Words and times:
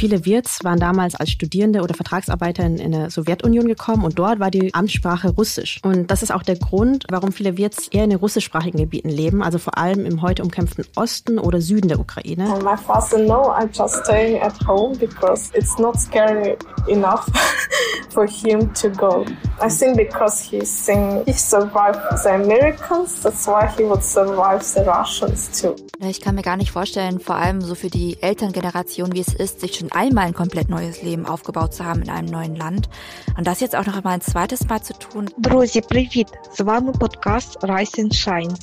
Viele 0.00 0.24
Wirts 0.24 0.64
waren 0.64 0.80
damals 0.80 1.14
als 1.14 1.28
Studierende 1.28 1.82
oder 1.82 1.92
Vertragsarbeiter 1.92 2.64
in, 2.64 2.78
in 2.78 2.92
der 2.92 3.10
Sowjetunion 3.10 3.68
gekommen 3.68 4.02
und 4.02 4.18
dort 4.18 4.40
war 4.40 4.50
die 4.50 4.72
Amtssprache 4.72 5.28
Russisch. 5.28 5.78
Und 5.82 6.10
das 6.10 6.22
ist 6.22 6.32
auch 6.32 6.42
der 6.42 6.56
Grund, 6.56 7.04
warum 7.10 7.32
viele 7.32 7.58
Wirts 7.58 7.88
eher 7.88 8.04
in 8.04 8.08
den 8.08 8.18
russischsprachigen 8.18 8.80
Gebieten 8.80 9.10
leben, 9.10 9.42
also 9.42 9.58
vor 9.58 9.76
allem 9.76 10.06
im 10.06 10.22
heute 10.22 10.42
umkämpften 10.42 10.86
Osten 10.96 11.38
oder 11.38 11.60
Süden 11.60 11.88
der 11.88 12.00
Ukraine. 12.00 12.50
And 12.50 12.62
my 12.62 12.78
father 12.78 13.18
no, 13.18 13.52
I 13.52 13.66
just 13.70 14.02
staying 14.06 14.40
at 14.40 14.54
home 14.66 14.96
because 14.96 15.50
it's 15.52 15.78
not 15.78 16.00
scary 16.00 16.56
enough 16.88 17.26
for 18.08 18.26
him 18.26 18.72
to 18.72 18.88
go. 18.88 19.26
I 19.60 19.68
think 19.68 19.98
because 19.98 20.40
he's 20.40 20.70
saying 20.70 21.24
he 21.26 21.34
survived 21.34 22.00
the 22.22 22.30
Americans, 22.30 23.22
that's 23.22 23.46
why 23.46 23.68
he 23.76 23.84
would 23.84 24.02
survive 24.02 24.62
the 24.62 24.80
Russians 24.80 25.60
too. 25.60 25.76
Ich 26.02 26.22
kann 26.22 26.34
mir 26.34 26.42
gar 26.42 26.56
nicht 26.56 26.70
vorstellen, 26.72 27.20
vor 27.20 27.34
allem 27.34 27.60
so 27.60 27.74
für 27.74 27.90
die 27.90 28.16
Elterngeneration, 28.22 29.12
wie 29.12 29.20
es 29.20 29.34
ist, 29.34 29.60
sich 29.60 29.74
schon 29.76 29.89
einmal 29.91 30.25
ein 30.25 30.33
komplett 30.33 30.69
neues 30.69 31.01
Leben 31.01 31.25
aufgebaut 31.25 31.73
zu 31.73 31.85
haben 31.85 32.01
in 32.01 32.09
einem 32.09 32.29
neuen 32.29 32.55
Land. 32.55 32.89
Und 33.37 33.45
das 33.47 33.59
jetzt 33.59 33.75
auch 33.75 33.85
noch 33.85 33.97
einmal 33.97 34.13
ein 34.13 34.21
zweites 34.21 34.67
Mal 34.69 34.81
zu 34.81 34.93
tun. 34.93 35.23
Друзі, 35.37 35.81
привіт! 35.81 36.27
З 36.53 36.59
вами 36.59 36.91
подкаст 36.91 37.63
Rise 37.63 38.01
and 38.01 38.13
Shine. 38.13 38.53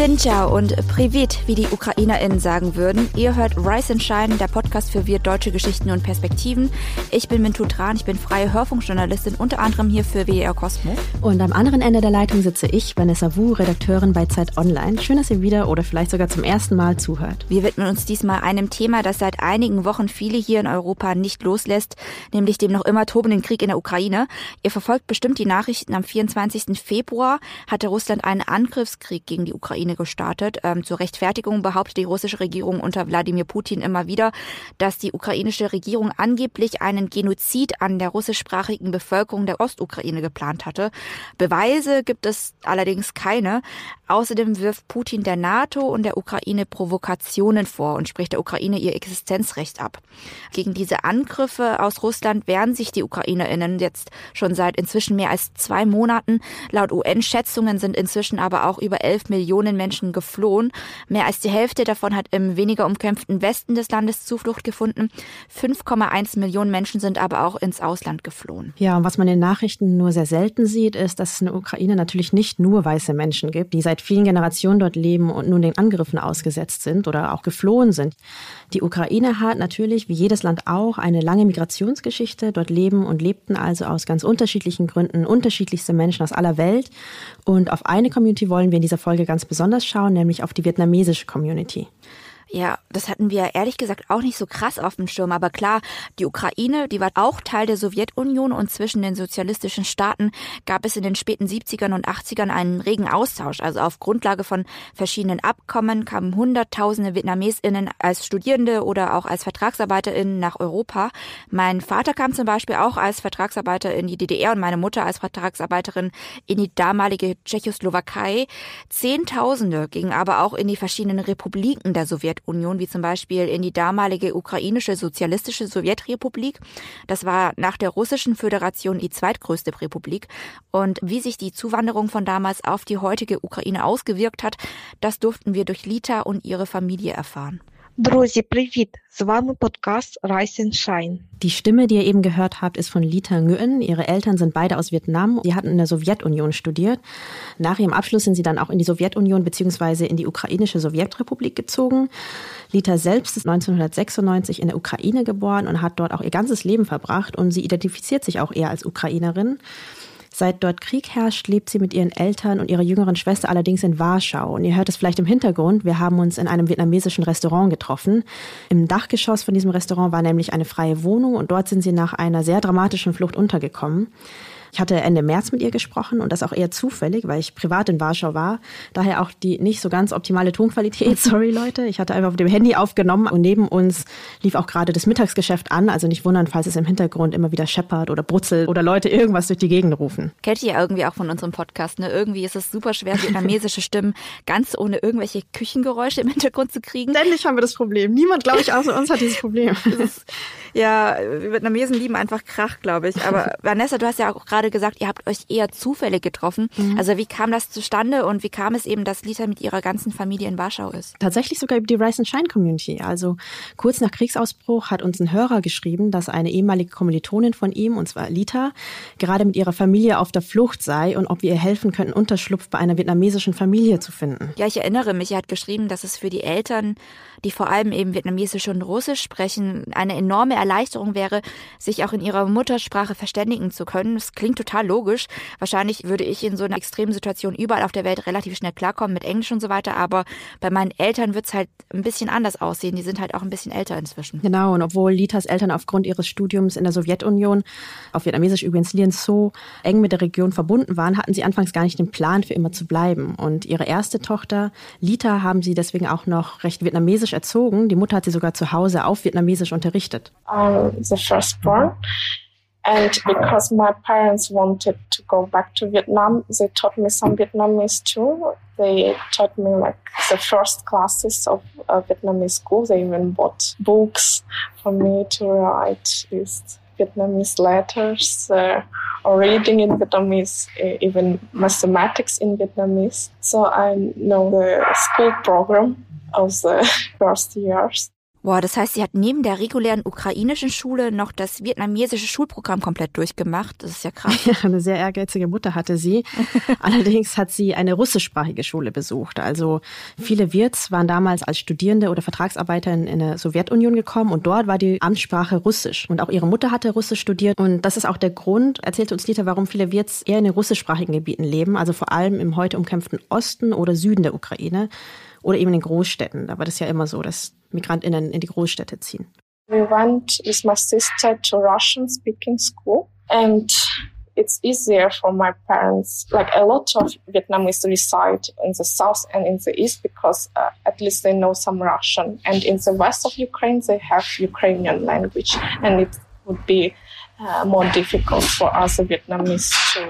Sinchao 0.00 0.56
und 0.56 0.74
Privet, 0.88 1.46
wie 1.46 1.54
die 1.54 1.66
UkrainerInnen 1.66 2.40
sagen 2.40 2.74
würden. 2.74 3.10
Ihr 3.16 3.36
hört 3.36 3.58
Rise 3.58 3.92
and 3.92 4.02
Shine, 4.02 4.38
der 4.38 4.48
Podcast 4.48 4.90
für 4.90 5.06
wir 5.06 5.18
deutsche 5.18 5.52
Geschichten 5.52 5.90
und 5.90 6.02
Perspektiven. 6.02 6.70
Ich 7.10 7.28
bin 7.28 7.42
Mintu 7.42 7.66
Tran, 7.66 7.96
ich 7.96 8.06
bin 8.06 8.16
freie 8.16 8.50
Hörfunkjournalistin, 8.50 9.34
unter 9.34 9.58
anderem 9.58 9.90
hier 9.90 10.02
für 10.02 10.26
WDR 10.26 10.54
Cosmo. 10.54 10.96
Und 11.20 11.42
am 11.42 11.52
anderen 11.52 11.82
Ende 11.82 12.00
der 12.00 12.10
Leitung 12.10 12.40
sitze 12.40 12.66
ich, 12.66 12.96
Vanessa 12.96 13.36
Wu, 13.36 13.52
Redakteurin 13.52 14.14
bei 14.14 14.24
Zeit 14.24 14.56
Online. 14.56 15.02
Schön, 15.02 15.18
dass 15.18 15.30
ihr 15.30 15.42
wieder 15.42 15.68
oder 15.68 15.84
vielleicht 15.84 16.12
sogar 16.12 16.28
zum 16.28 16.44
ersten 16.44 16.76
Mal 16.76 16.96
zuhört. 16.96 17.44
Wir 17.50 17.62
widmen 17.62 17.86
uns 17.86 18.06
diesmal 18.06 18.40
einem 18.40 18.70
Thema, 18.70 19.02
das 19.02 19.18
seit 19.18 19.40
einigen 19.40 19.84
Wochen 19.84 20.08
viele 20.08 20.38
hier 20.38 20.60
in 20.60 20.66
Europa 20.66 21.14
nicht 21.14 21.42
loslässt, 21.42 21.96
nämlich 22.32 22.56
dem 22.56 22.72
noch 22.72 22.86
immer 22.86 23.04
tobenden 23.04 23.42
Krieg 23.42 23.60
in 23.60 23.68
der 23.68 23.76
Ukraine. 23.76 24.28
Ihr 24.62 24.70
verfolgt 24.70 25.08
bestimmt 25.08 25.38
die 25.38 25.44
Nachrichten. 25.44 25.92
Am 25.92 26.04
24. 26.04 26.80
Februar 26.82 27.38
hatte 27.66 27.88
Russland 27.88 28.24
einen 28.24 28.40
Angriffskrieg 28.40 29.26
gegen 29.26 29.44
die 29.44 29.52
Ukraine 29.52 29.89
gestartet. 29.96 30.58
Ähm, 30.62 30.84
zur 30.84 31.00
Rechtfertigung 31.00 31.62
behauptet 31.62 31.96
die 31.96 32.04
russische 32.04 32.40
Regierung 32.40 32.80
unter 32.80 33.06
Wladimir 33.06 33.44
Putin 33.44 33.80
immer 33.80 34.06
wieder, 34.06 34.32
dass 34.78 34.98
die 34.98 35.12
ukrainische 35.12 35.72
Regierung 35.72 36.10
angeblich 36.16 36.82
einen 36.82 37.10
Genozid 37.10 37.80
an 37.80 37.98
der 37.98 38.10
russischsprachigen 38.10 38.90
Bevölkerung 38.90 39.46
der 39.46 39.60
Ostukraine 39.60 40.20
geplant 40.22 40.66
hatte. 40.66 40.90
Beweise 41.38 42.02
gibt 42.02 42.26
es 42.26 42.54
allerdings 42.62 43.14
keine. 43.14 43.62
Außerdem 44.10 44.58
wirft 44.58 44.88
Putin 44.88 45.22
der 45.22 45.36
NATO 45.36 45.82
und 45.82 46.02
der 46.02 46.16
Ukraine 46.16 46.66
Provokationen 46.66 47.64
vor 47.64 47.94
und 47.94 48.08
spricht 48.08 48.32
der 48.32 48.40
Ukraine 48.40 48.76
ihr 48.76 48.96
Existenzrecht 48.96 49.80
ab. 49.80 49.98
Gegen 50.52 50.74
diese 50.74 51.04
Angriffe 51.04 51.78
aus 51.78 52.02
Russland 52.02 52.48
wehren 52.48 52.74
sich 52.74 52.90
die 52.90 53.04
UkrainerInnen 53.04 53.78
jetzt 53.78 54.10
schon 54.34 54.56
seit 54.56 54.76
inzwischen 54.76 55.14
mehr 55.14 55.30
als 55.30 55.54
zwei 55.54 55.86
Monaten. 55.86 56.40
Laut 56.72 56.90
UN-Schätzungen 56.90 57.78
sind 57.78 57.96
inzwischen 57.96 58.40
aber 58.40 58.66
auch 58.66 58.78
über 58.78 59.04
elf 59.04 59.28
Millionen 59.28 59.76
Menschen 59.76 60.12
geflohen. 60.12 60.72
Mehr 61.06 61.26
als 61.26 61.38
die 61.38 61.48
Hälfte 61.48 61.84
davon 61.84 62.16
hat 62.16 62.26
im 62.32 62.56
weniger 62.56 62.86
umkämpften 62.86 63.42
Westen 63.42 63.76
des 63.76 63.90
Landes 63.90 64.24
Zuflucht 64.24 64.64
gefunden. 64.64 65.10
5,1 65.56 66.36
Millionen 66.36 66.72
Menschen 66.72 66.98
sind 66.98 67.16
aber 67.16 67.44
auch 67.44 67.54
ins 67.54 67.80
Ausland 67.80 68.24
geflohen. 68.24 68.74
Ja, 68.76 68.96
und 68.96 69.04
was 69.04 69.18
man 69.18 69.28
in 69.28 69.38
Nachrichten 69.38 69.96
nur 69.96 70.10
sehr 70.10 70.26
selten 70.26 70.66
sieht, 70.66 70.96
ist, 70.96 71.20
dass 71.20 71.34
es 71.34 71.40
in 71.42 71.46
der 71.46 71.54
Ukraine 71.54 71.94
natürlich 71.94 72.32
nicht 72.32 72.58
nur 72.58 72.84
weiße 72.84 73.14
Menschen 73.14 73.52
gibt, 73.52 73.72
die 73.72 73.82
seit 73.82 73.99
vielen 74.00 74.24
Generationen 74.24 74.78
dort 74.78 74.96
leben 74.96 75.30
und 75.30 75.48
nun 75.48 75.62
den 75.62 75.76
Angriffen 75.78 76.18
ausgesetzt 76.18 76.82
sind 76.82 77.08
oder 77.08 77.34
auch 77.34 77.42
geflohen 77.42 77.92
sind. 77.92 78.14
Die 78.72 78.82
Ukraine 78.82 79.40
hat 79.40 79.58
natürlich, 79.58 80.08
wie 80.08 80.14
jedes 80.14 80.42
Land 80.42 80.66
auch, 80.66 80.98
eine 80.98 81.20
lange 81.20 81.44
Migrationsgeschichte. 81.44 82.52
Dort 82.52 82.70
leben 82.70 83.06
und 83.06 83.22
lebten 83.22 83.56
also 83.56 83.84
aus 83.84 84.06
ganz 84.06 84.24
unterschiedlichen 84.24 84.86
Gründen 84.86 85.26
unterschiedlichste 85.26 85.92
Menschen 85.92 86.22
aus 86.22 86.32
aller 86.32 86.56
Welt. 86.56 86.90
Und 87.44 87.72
auf 87.72 87.86
eine 87.86 88.10
Community 88.10 88.48
wollen 88.48 88.70
wir 88.70 88.76
in 88.76 88.82
dieser 88.82 88.98
Folge 88.98 89.24
ganz 89.24 89.44
besonders 89.44 89.84
schauen, 89.84 90.12
nämlich 90.12 90.42
auf 90.42 90.52
die 90.52 90.64
vietnamesische 90.64 91.26
Community. 91.26 91.88
Ja, 92.52 92.78
das 92.90 93.08
hatten 93.08 93.30
wir 93.30 93.54
ehrlich 93.54 93.76
gesagt 93.76 94.10
auch 94.10 94.22
nicht 94.22 94.36
so 94.36 94.44
krass 94.44 94.80
auf 94.80 94.96
dem 94.96 95.06
Schirm. 95.06 95.30
Aber 95.30 95.50
klar, 95.50 95.80
die 96.18 96.26
Ukraine, 96.26 96.88
die 96.88 96.98
war 96.98 97.12
auch 97.14 97.40
Teil 97.40 97.66
der 97.66 97.76
Sowjetunion 97.76 98.50
und 98.50 98.68
zwischen 98.72 99.02
den 99.02 99.14
sozialistischen 99.14 99.84
Staaten 99.84 100.32
gab 100.66 100.84
es 100.84 100.96
in 100.96 101.04
den 101.04 101.14
späten 101.14 101.46
70ern 101.46 101.94
und 101.94 102.08
80ern 102.08 102.50
einen 102.50 102.80
regen 102.80 103.08
Austausch. 103.08 103.60
Also 103.60 103.78
auf 103.78 104.00
Grundlage 104.00 104.42
von 104.42 104.64
verschiedenen 104.94 105.38
Abkommen 105.38 106.04
kamen 106.04 106.34
Hunderttausende 106.34 107.14
VietnamesInnen 107.14 107.88
als 108.00 108.26
Studierende 108.26 108.84
oder 108.84 109.14
auch 109.14 109.26
als 109.26 109.44
VertragsarbeiterInnen 109.44 110.40
nach 110.40 110.58
Europa. 110.58 111.10
Mein 111.50 111.80
Vater 111.80 112.14
kam 112.14 112.32
zum 112.32 112.46
Beispiel 112.46 112.76
auch 112.76 112.96
als 112.96 113.20
Vertragsarbeiter 113.20 113.94
in 113.94 114.08
die 114.08 114.16
DDR 114.16 114.50
und 114.52 114.58
meine 114.58 114.76
Mutter 114.76 115.06
als 115.06 115.18
Vertragsarbeiterin 115.18 116.10
in 116.46 116.58
die 116.58 116.74
damalige 116.74 117.36
Tschechoslowakei. 117.44 118.48
Zehntausende 118.88 119.86
gingen 119.88 120.12
aber 120.12 120.42
auch 120.42 120.54
in 120.54 120.66
die 120.66 120.76
verschiedenen 120.76 121.20
Republiken 121.20 121.94
der 121.94 122.06
Sowjetunion. 122.06 122.39
Sowjetunion, 122.40 122.78
wie 122.78 122.88
zum 122.88 123.02
Beispiel 123.02 123.48
in 123.48 123.62
die 123.62 123.72
damalige 123.72 124.34
ukrainische 124.34 124.96
sozialistische 124.96 125.66
Sowjetrepublik. 125.66 126.60
Das 127.06 127.24
war 127.24 127.52
nach 127.56 127.76
der 127.76 127.90
russischen 127.90 128.36
Föderation 128.36 128.98
die 128.98 129.10
zweitgrößte 129.10 129.80
Republik. 129.80 130.28
Und 130.70 130.98
wie 131.02 131.20
sich 131.20 131.36
die 131.36 131.52
Zuwanderung 131.52 132.08
von 132.08 132.24
damals 132.24 132.64
auf 132.64 132.84
die 132.84 132.98
heutige 132.98 133.44
Ukraine 133.44 133.84
ausgewirkt 133.84 134.42
hat, 134.42 134.56
das 135.00 135.18
durften 135.18 135.54
wir 135.54 135.64
durch 135.64 135.86
Lita 135.86 136.20
und 136.20 136.44
ihre 136.44 136.66
Familie 136.66 137.12
erfahren. 137.12 137.60
Друзі, 137.99 138.41
привіт! 138.41 138.89
З 139.11 139.21
вами 139.21 139.53
подкаст 139.53 140.19
Rise 140.23 140.59
and 140.61 140.73
Shine. 140.73 141.17
Die 141.41 141.49
Stimme, 141.49 141.87
die 141.87 141.95
ihr 141.95 142.05
eben 142.05 142.21
gehört 142.21 142.61
habt, 142.61 142.77
ist 142.77 142.89
von 142.89 143.03
Lita 143.03 143.39
Nguyen. 143.39 143.81
Ihre 143.81 144.07
Eltern 144.07 144.37
sind 144.37 144.53
beide 144.53 144.77
aus 144.77 144.91
Vietnam. 144.91 145.39
Sie 145.45 145.55
hatten 145.55 145.69
in 145.69 145.77
der 145.77 145.87
Sowjetunion 145.87 146.51
studiert. 146.51 146.99
Nach 147.57 147.79
ihrem 147.79 147.93
Abschluss 147.93 148.23
sind 148.25 148.35
sie 148.35 148.43
dann 148.43 148.59
auch 148.59 148.69
in 148.69 148.79
die 148.79 148.83
Sowjetunion 148.83 149.43
bzw. 149.45 150.05
in 150.05 150.17
die 150.17 150.27
ukrainische 150.27 150.79
Sowjetrepublik 150.79 151.55
gezogen. 151.55 152.09
Lita 152.73 152.97
selbst 152.97 153.37
ist 153.37 153.47
1996 153.47 154.61
in 154.61 154.67
der 154.67 154.77
Ukraine 154.77 155.23
geboren 155.23 155.67
und 155.67 155.81
hat 155.81 155.93
dort 155.95 156.11
auch 156.13 156.21
ihr 156.21 156.31
ganzes 156.31 156.65
Leben 156.65 156.85
verbracht 156.85 157.37
und 157.37 157.51
sie 157.51 157.63
identifiziert 157.63 158.25
sich 158.25 158.39
auch 158.41 158.51
eher 158.51 158.69
als 158.69 158.85
Ukrainerin. 158.85 159.59
Seit 160.32 160.62
dort 160.62 160.80
Krieg 160.80 161.10
herrscht, 161.10 161.48
lebt 161.48 161.70
sie 161.70 161.80
mit 161.80 161.92
ihren 161.92 162.12
Eltern 162.12 162.60
und 162.60 162.70
ihrer 162.70 162.82
jüngeren 162.82 163.16
Schwester 163.16 163.48
allerdings 163.48 163.82
in 163.82 163.98
Warschau. 163.98 164.54
Und 164.54 164.64
ihr 164.64 164.76
hört 164.76 164.88
es 164.88 164.96
vielleicht 164.96 165.18
im 165.18 165.26
Hintergrund, 165.26 165.84
wir 165.84 165.98
haben 165.98 166.20
uns 166.20 166.38
in 166.38 166.46
einem 166.46 166.68
vietnamesischen 166.68 167.24
Restaurant 167.24 167.68
getroffen. 167.68 168.22
Im 168.68 168.86
Dachgeschoss 168.86 169.42
von 169.42 169.54
diesem 169.54 169.70
Restaurant 169.70 170.12
war 170.12 170.22
nämlich 170.22 170.52
eine 170.52 170.64
freie 170.64 171.02
Wohnung 171.02 171.34
und 171.34 171.50
dort 171.50 171.68
sind 171.68 171.82
sie 171.82 171.92
nach 171.92 172.14
einer 172.14 172.44
sehr 172.44 172.60
dramatischen 172.60 173.12
Flucht 173.12 173.36
untergekommen. 173.36 174.06
Ich 174.72 174.80
hatte 174.80 175.00
Ende 175.00 175.22
März 175.22 175.52
mit 175.52 175.62
ihr 175.62 175.70
gesprochen 175.70 176.20
und 176.20 176.32
das 176.32 176.42
auch 176.42 176.52
eher 176.52 176.70
zufällig, 176.70 177.26
weil 177.26 177.40
ich 177.40 177.54
privat 177.54 177.88
in 177.88 178.00
Warschau 178.00 178.34
war. 178.34 178.60
Daher 178.92 179.22
auch 179.22 179.30
die 179.42 179.58
nicht 179.58 179.80
so 179.80 179.88
ganz 179.88 180.12
optimale 180.12 180.52
Tonqualität. 180.52 181.18
Sorry, 181.20 181.50
Leute. 181.50 181.84
Ich 181.86 182.00
hatte 182.00 182.14
einfach 182.14 182.30
auf 182.30 182.36
dem 182.36 182.48
Handy 182.48 182.74
aufgenommen 182.74 183.26
und 183.26 183.40
neben 183.40 183.68
uns 183.68 184.04
lief 184.42 184.54
auch 184.54 184.66
gerade 184.66 184.92
das 184.92 185.06
Mittagsgeschäft 185.06 185.72
an. 185.72 185.88
Also 185.88 186.06
nicht 186.06 186.24
wundern, 186.24 186.46
falls 186.46 186.66
es 186.66 186.76
im 186.76 186.84
Hintergrund 186.84 187.34
immer 187.34 187.52
wieder 187.52 187.66
scheppert 187.66 188.10
oder 188.10 188.22
brutzelt 188.22 188.68
oder 188.68 188.82
Leute 188.82 189.08
irgendwas 189.08 189.46
durch 189.46 189.58
die 189.58 189.68
Gegend 189.68 189.98
rufen. 189.98 190.32
Kennt 190.42 190.62
ihr 190.62 190.72
ja 190.72 190.80
irgendwie 190.80 191.04
auch 191.06 191.14
von 191.14 191.30
unserem 191.30 191.52
Podcast, 191.52 191.98
ne? 191.98 192.10
Irgendwie 192.10 192.44
ist 192.44 192.56
es 192.56 192.70
super 192.70 192.94
schwer, 192.94 193.20
vietnamesische 193.20 193.80
Stimmen 193.80 194.14
ganz 194.46 194.76
ohne 194.76 194.98
irgendwelche 194.98 195.42
Küchengeräusche 195.52 196.20
im 196.20 196.28
Hintergrund 196.28 196.72
zu 196.72 196.80
kriegen. 196.80 197.12
Ständig 197.12 197.44
haben 197.46 197.56
wir 197.56 197.62
das 197.62 197.74
Problem. 197.74 198.12
Niemand, 198.12 198.44
glaube 198.44 198.60
ich, 198.60 198.72
außer 198.72 198.96
uns 198.96 199.10
hat 199.10 199.20
dieses 199.20 199.38
Problem. 199.38 199.76
Ist, 199.84 200.24
ja, 200.74 201.16
Vietnamesen 201.18 201.94
lieben 201.94 202.16
einfach 202.16 202.44
Krach, 202.44 202.80
glaube 202.80 203.08
ich. 203.08 203.24
Aber 203.24 203.54
Vanessa, 203.62 203.98
du 203.98 204.06
hast 204.06 204.18
ja 204.18 204.34
auch 204.34 204.44
gerade 204.44 204.59
gesagt, 204.68 205.00
ihr 205.00 205.08
habt 205.08 205.26
euch 205.26 205.46
eher 205.48 205.70
zufällig 205.70 206.22
getroffen. 206.22 206.68
Mhm. 206.76 206.98
Also 206.98 207.16
wie 207.16 207.24
kam 207.24 207.50
das 207.50 207.70
zustande 207.70 208.26
und 208.26 208.42
wie 208.42 208.50
kam 208.50 208.74
es 208.74 208.84
eben, 208.84 209.04
dass 209.04 209.24
Lita 209.24 209.46
mit 209.46 209.62
ihrer 209.62 209.80
ganzen 209.80 210.12
Familie 210.12 210.48
in 210.48 210.58
Warschau 210.58 210.90
ist? 210.90 211.14
Tatsächlich 211.18 211.58
sogar 211.58 211.78
über 211.78 211.86
die 211.86 211.94
Rise 211.94 212.18
and 212.18 212.28
Shine 212.28 212.48
Community. 212.52 213.00
Also 213.00 213.36
kurz 213.76 214.00
nach 214.00 214.10
Kriegsausbruch 214.10 214.90
hat 214.90 215.00
uns 215.00 215.20
ein 215.20 215.32
Hörer 215.32 215.62
geschrieben, 215.62 216.10
dass 216.10 216.28
eine 216.28 216.50
ehemalige 216.50 216.90
Kommilitonin 216.90 217.54
von 217.54 217.72
ihm, 217.72 217.96
und 217.96 218.08
zwar 218.08 218.28
Lita, 218.28 218.72
gerade 219.18 219.46
mit 219.46 219.56
ihrer 219.56 219.72
Familie 219.72 220.18
auf 220.18 220.32
der 220.32 220.42
Flucht 220.42 220.82
sei 220.82 221.16
und 221.16 221.26
ob 221.26 221.42
wir 221.42 221.52
ihr 221.52 221.58
helfen 221.58 221.92
könnten, 221.92 222.12
Unterschlupf 222.12 222.68
bei 222.68 222.78
einer 222.78 222.98
vietnamesischen 222.98 223.54
Familie 223.54 224.00
zu 224.00 224.12
finden. 224.12 224.50
Ja, 224.56 224.66
ich 224.66 224.76
erinnere 224.76 225.14
mich, 225.14 225.30
er 225.30 225.38
hat 225.38 225.48
geschrieben, 225.48 225.88
dass 225.88 226.04
es 226.04 226.16
für 226.16 226.30
die 226.30 226.42
Eltern, 226.42 226.96
die 227.44 227.50
vor 227.50 227.70
allem 227.70 227.92
eben 227.92 228.14
Vietnamesisch 228.14 228.68
und 228.68 228.82
Russisch 228.82 229.22
sprechen, 229.22 229.84
eine 229.94 230.16
enorme 230.16 230.54
Erleichterung 230.54 231.14
wäre, 231.14 231.40
sich 231.78 232.04
auch 232.04 232.12
in 232.12 232.20
ihrer 232.20 232.46
Muttersprache 232.46 233.14
verständigen 233.14 233.70
zu 233.70 233.84
können. 233.84 234.18
Klingt 234.34 234.50
klingt 234.50 234.58
total 234.58 234.86
logisch. 234.86 235.26
Wahrscheinlich 235.58 236.04
würde 236.04 236.24
ich 236.24 236.42
in 236.44 236.56
so 236.56 236.64
einer 236.64 236.76
extremen 236.76 237.12
Situation 237.12 237.54
überall 237.54 237.84
auf 237.84 237.92
der 237.92 238.04
Welt 238.04 238.26
relativ 238.26 238.56
schnell 238.56 238.72
klarkommen 238.72 239.14
mit 239.14 239.24
Englisch 239.24 239.52
und 239.52 239.60
so 239.60 239.68
weiter, 239.68 239.96
aber 239.96 240.24
bei 240.60 240.70
meinen 240.70 240.90
Eltern 240.98 241.34
wird 241.34 241.46
es 241.46 241.54
halt 241.54 241.68
ein 241.92 242.02
bisschen 242.02 242.28
anders 242.28 242.60
aussehen. 242.60 242.96
Die 242.96 243.02
sind 243.02 243.20
halt 243.20 243.34
auch 243.34 243.42
ein 243.42 243.50
bisschen 243.50 243.70
älter 243.70 243.96
inzwischen. 243.96 244.40
Genau, 244.42 244.74
und 244.74 244.82
obwohl 244.82 245.12
Litas 245.12 245.46
Eltern 245.46 245.70
aufgrund 245.70 246.06
ihres 246.06 246.26
Studiums 246.26 246.76
in 246.76 246.84
der 246.84 246.92
Sowjetunion, 246.92 247.62
auf 248.12 248.24
Vietnamesisch 248.24 248.62
übrigens 248.62 248.92
Lien 248.92 249.12
So, 249.12 249.52
eng 249.84 250.00
mit 250.00 250.12
der 250.12 250.20
Region 250.20 250.52
verbunden 250.52 250.96
waren, 250.96 251.16
hatten 251.16 251.34
sie 251.34 251.44
anfangs 251.44 251.72
gar 251.72 251.84
nicht 251.84 251.98
den 251.98 252.10
Plan, 252.10 252.42
für 252.42 252.54
immer 252.54 252.72
zu 252.72 252.86
bleiben. 252.86 253.34
Und 253.36 253.66
ihre 253.66 253.84
erste 253.84 254.18
Tochter, 254.18 254.72
Lita, 255.00 255.42
haben 255.42 255.62
sie 255.62 255.74
deswegen 255.74 256.08
auch 256.08 256.26
noch 256.26 256.64
recht 256.64 256.84
vietnamesisch 256.84 257.29
erzogen. 257.32 257.88
Die 257.88 257.96
Mutter 257.96 258.16
hat 258.16 258.24
sie 258.24 258.30
sogar 258.30 258.54
zu 258.54 258.72
Hause 258.72 259.04
auf 259.04 259.24
Vietnamesisch 259.24 259.72
unterrichtet. 259.72 260.32
I'm 260.46 260.92
the 261.02 261.16
firstborn. 261.16 261.92
And 262.84 263.18
because 263.26 263.70
my 263.70 263.92
parents 264.06 264.50
wanted 264.50 264.98
to 265.10 265.22
go 265.28 265.46
back 265.46 265.74
to 265.76 265.86
Vietnam, 265.90 266.44
they 266.48 266.68
taught 266.68 266.96
me 266.96 267.10
some 267.10 267.36
Vietnamese 267.36 268.02
too. 268.02 268.54
They 268.78 269.14
taught 269.32 269.56
me 269.58 269.70
like 269.70 269.98
the 270.30 270.38
first 270.38 270.86
classes 270.86 271.46
of 271.46 271.62
uh, 271.88 272.00
Vietnamese 272.00 272.52
school. 272.52 272.86
They 272.86 273.02
even 273.02 273.32
bought 273.32 273.74
books 273.80 274.42
for 274.82 274.92
me 274.92 275.26
to 275.30 275.46
write 275.46 276.26
these 276.30 276.78
Vietnamese 276.98 277.58
letters 277.58 278.50
uh, 278.50 278.82
or 279.24 279.38
reading 279.38 279.80
in 279.80 279.98
Vietnamese, 279.98 280.68
even 281.02 281.38
mathematics 281.52 282.38
in 282.38 282.56
Vietnamese. 282.56 283.28
So 283.40 283.66
I 283.66 283.94
know 284.16 284.50
the 284.50 284.86
school 284.94 285.32
program 285.44 286.06
of 286.34 286.52
the 286.52 286.88
first 287.18 287.56
years. 287.56 288.10
Boah, 288.42 288.62
das 288.62 288.78
heißt, 288.78 288.94
sie 288.94 289.02
hat 289.02 289.10
neben 289.12 289.42
der 289.42 289.58
regulären 289.58 290.00
ukrainischen 290.02 290.70
Schule 290.70 291.12
noch 291.12 291.30
das 291.30 291.62
vietnamesische 291.62 292.26
Schulprogramm 292.26 292.80
komplett 292.80 293.14
durchgemacht. 293.18 293.82
Das 293.82 293.90
ist 293.90 294.04
ja 294.04 294.10
krass. 294.10 294.30
Ja, 294.50 294.54
eine 294.62 294.80
sehr 294.80 294.96
ehrgeizige 294.96 295.46
Mutter 295.46 295.74
hatte 295.74 295.98
sie. 295.98 296.24
Allerdings 296.80 297.36
hat 297.36 297.50
sie 297.50 297.74
eine 297.74 297.92
russischsprachige 297.92 298.64
Schule 298.64 298.90
besucht. 298.90 299.38
Also 299.38 299.82
viele 300.18 300.54
Wirts 300.54 300.90
waren 300.90 301.06
damals 301.06 301.42
als 301.42 301.58
Studierende 301.58 302.08
oder 302.08 302.22
Vertragsarbeiter 302.22 302.92
in, 302.92 303.06
in 303.06 303.18
der 303.18 303.36
Sowjetunion 303.36 303.94
gekommen 303.94 304.32
und 304.32 304.46
dort 304.46 304.66
war 304.66 304.78
die 304.78 305.00
Amtssprache 305.02 305.58
Russisch. 305.58 306.08
Und 306.08 306.22
auch 306.22 306.30
ihre 306.30 306.46
Mutter 306.46 306.70
hatte 306.70 306.92
Russisch 306.92 307.20
studiert. 307.20 307.58
Und 307.60 307.82
das 307.82 307.98
ist 307.98 308.08
auch 308.08 308.16
der 308.16 308.30
Grund, 308.30 308.82
erzählte 308.82 309.14
uns 309.14 309.26
Lita, 309.26 309.44
warum 309.44 309.66
viele 309.66 309.92
Wirts 309.92 310.22
eher 310.22 310.38
in 310.38 310.44
den 310.44 310.54
russischsprachigen 310.54 311.12
Gebieten 311.12 311.44
leben, 311.44 311.76
also 311.76 311.92
vor 311.92 312.10
allem 312.10 312.40
im 312.40 312.56
heute 312.56 312.78
umkämpften 312.78 313.18
Osten 313.28 313.74
oder 313.74 313.94
Süden 313.94 314.22
der 314.22 314.34
Ukraine 314.34 314.88
oder 315.42 315.58
eben 315.58 315.74
in 315.74 315.80
Großstädten. 315.80 316.50
Aber 316.50 316.64
das 316.64 316.74
ist 316.74 316.80
ja 316.80 316.86
immer 316.86 317.06
so, 317.06 317.22
dass 317.22 317.54
MigrantInnen 317.70 318.32
in 318.32 318.40
die 318.40 318.46
Großstädte 318.46 319.00
ziehen. 319.00 319.26
We 319.68 319.88
went 319.88 320.40
with 320.44 320.64
my 320.64 320.74
sister 320.74 321.40
to 321.42 321.58
Russian 321.58 322.08
speaking 322.08 322.58
school 322.58 323.08
and 323.28 323.70
it's 324.34 324.58
easier 324.62 325.10
for 325.10 325.32
my 325.32 325.52
parents. 325.68 326.26
Like 326.32 326.48
a 326.54 326.64
lot 326.64 326.90
of 326.96 327.12
Vietnamese 327.32 327.84
reside 327.86 328.48
in 328.64 328.72
the 328.72 328.84
south 328.84 329.24
and 329.32 329.46
in 329.46 329.58
the 329.58 329.72
east 329.80 330.02
because 330.02 330.50
uh, 330.56 330.70
at 330.86 331.00
least 331.00 331.22
they 331.22 331.32
know 331.32 331.52
some 331.52 331.80
Russian. 331.80 332.40
And 332.44 332.64
in 332.64 332.78
the 332.78 332.92
west 332.92 333.24
of 333.26 333.36
Ukraine, 333.38 333.80
they 333.86 333.98
have 333.98 334.26
Ukrainian 334.38 335.04
language 335.04 335.56
and 335.82 336.00
it 336.00 336.16
would 336.46 336.66
be 336.66 336.94
uh, 337.40 337.64
more 337.64 337.88
difficult 337.92 338.42
for 338.42 338.70
us 338.74 338.98
Vietnamese 338.98 339.70
to 339.94 340.00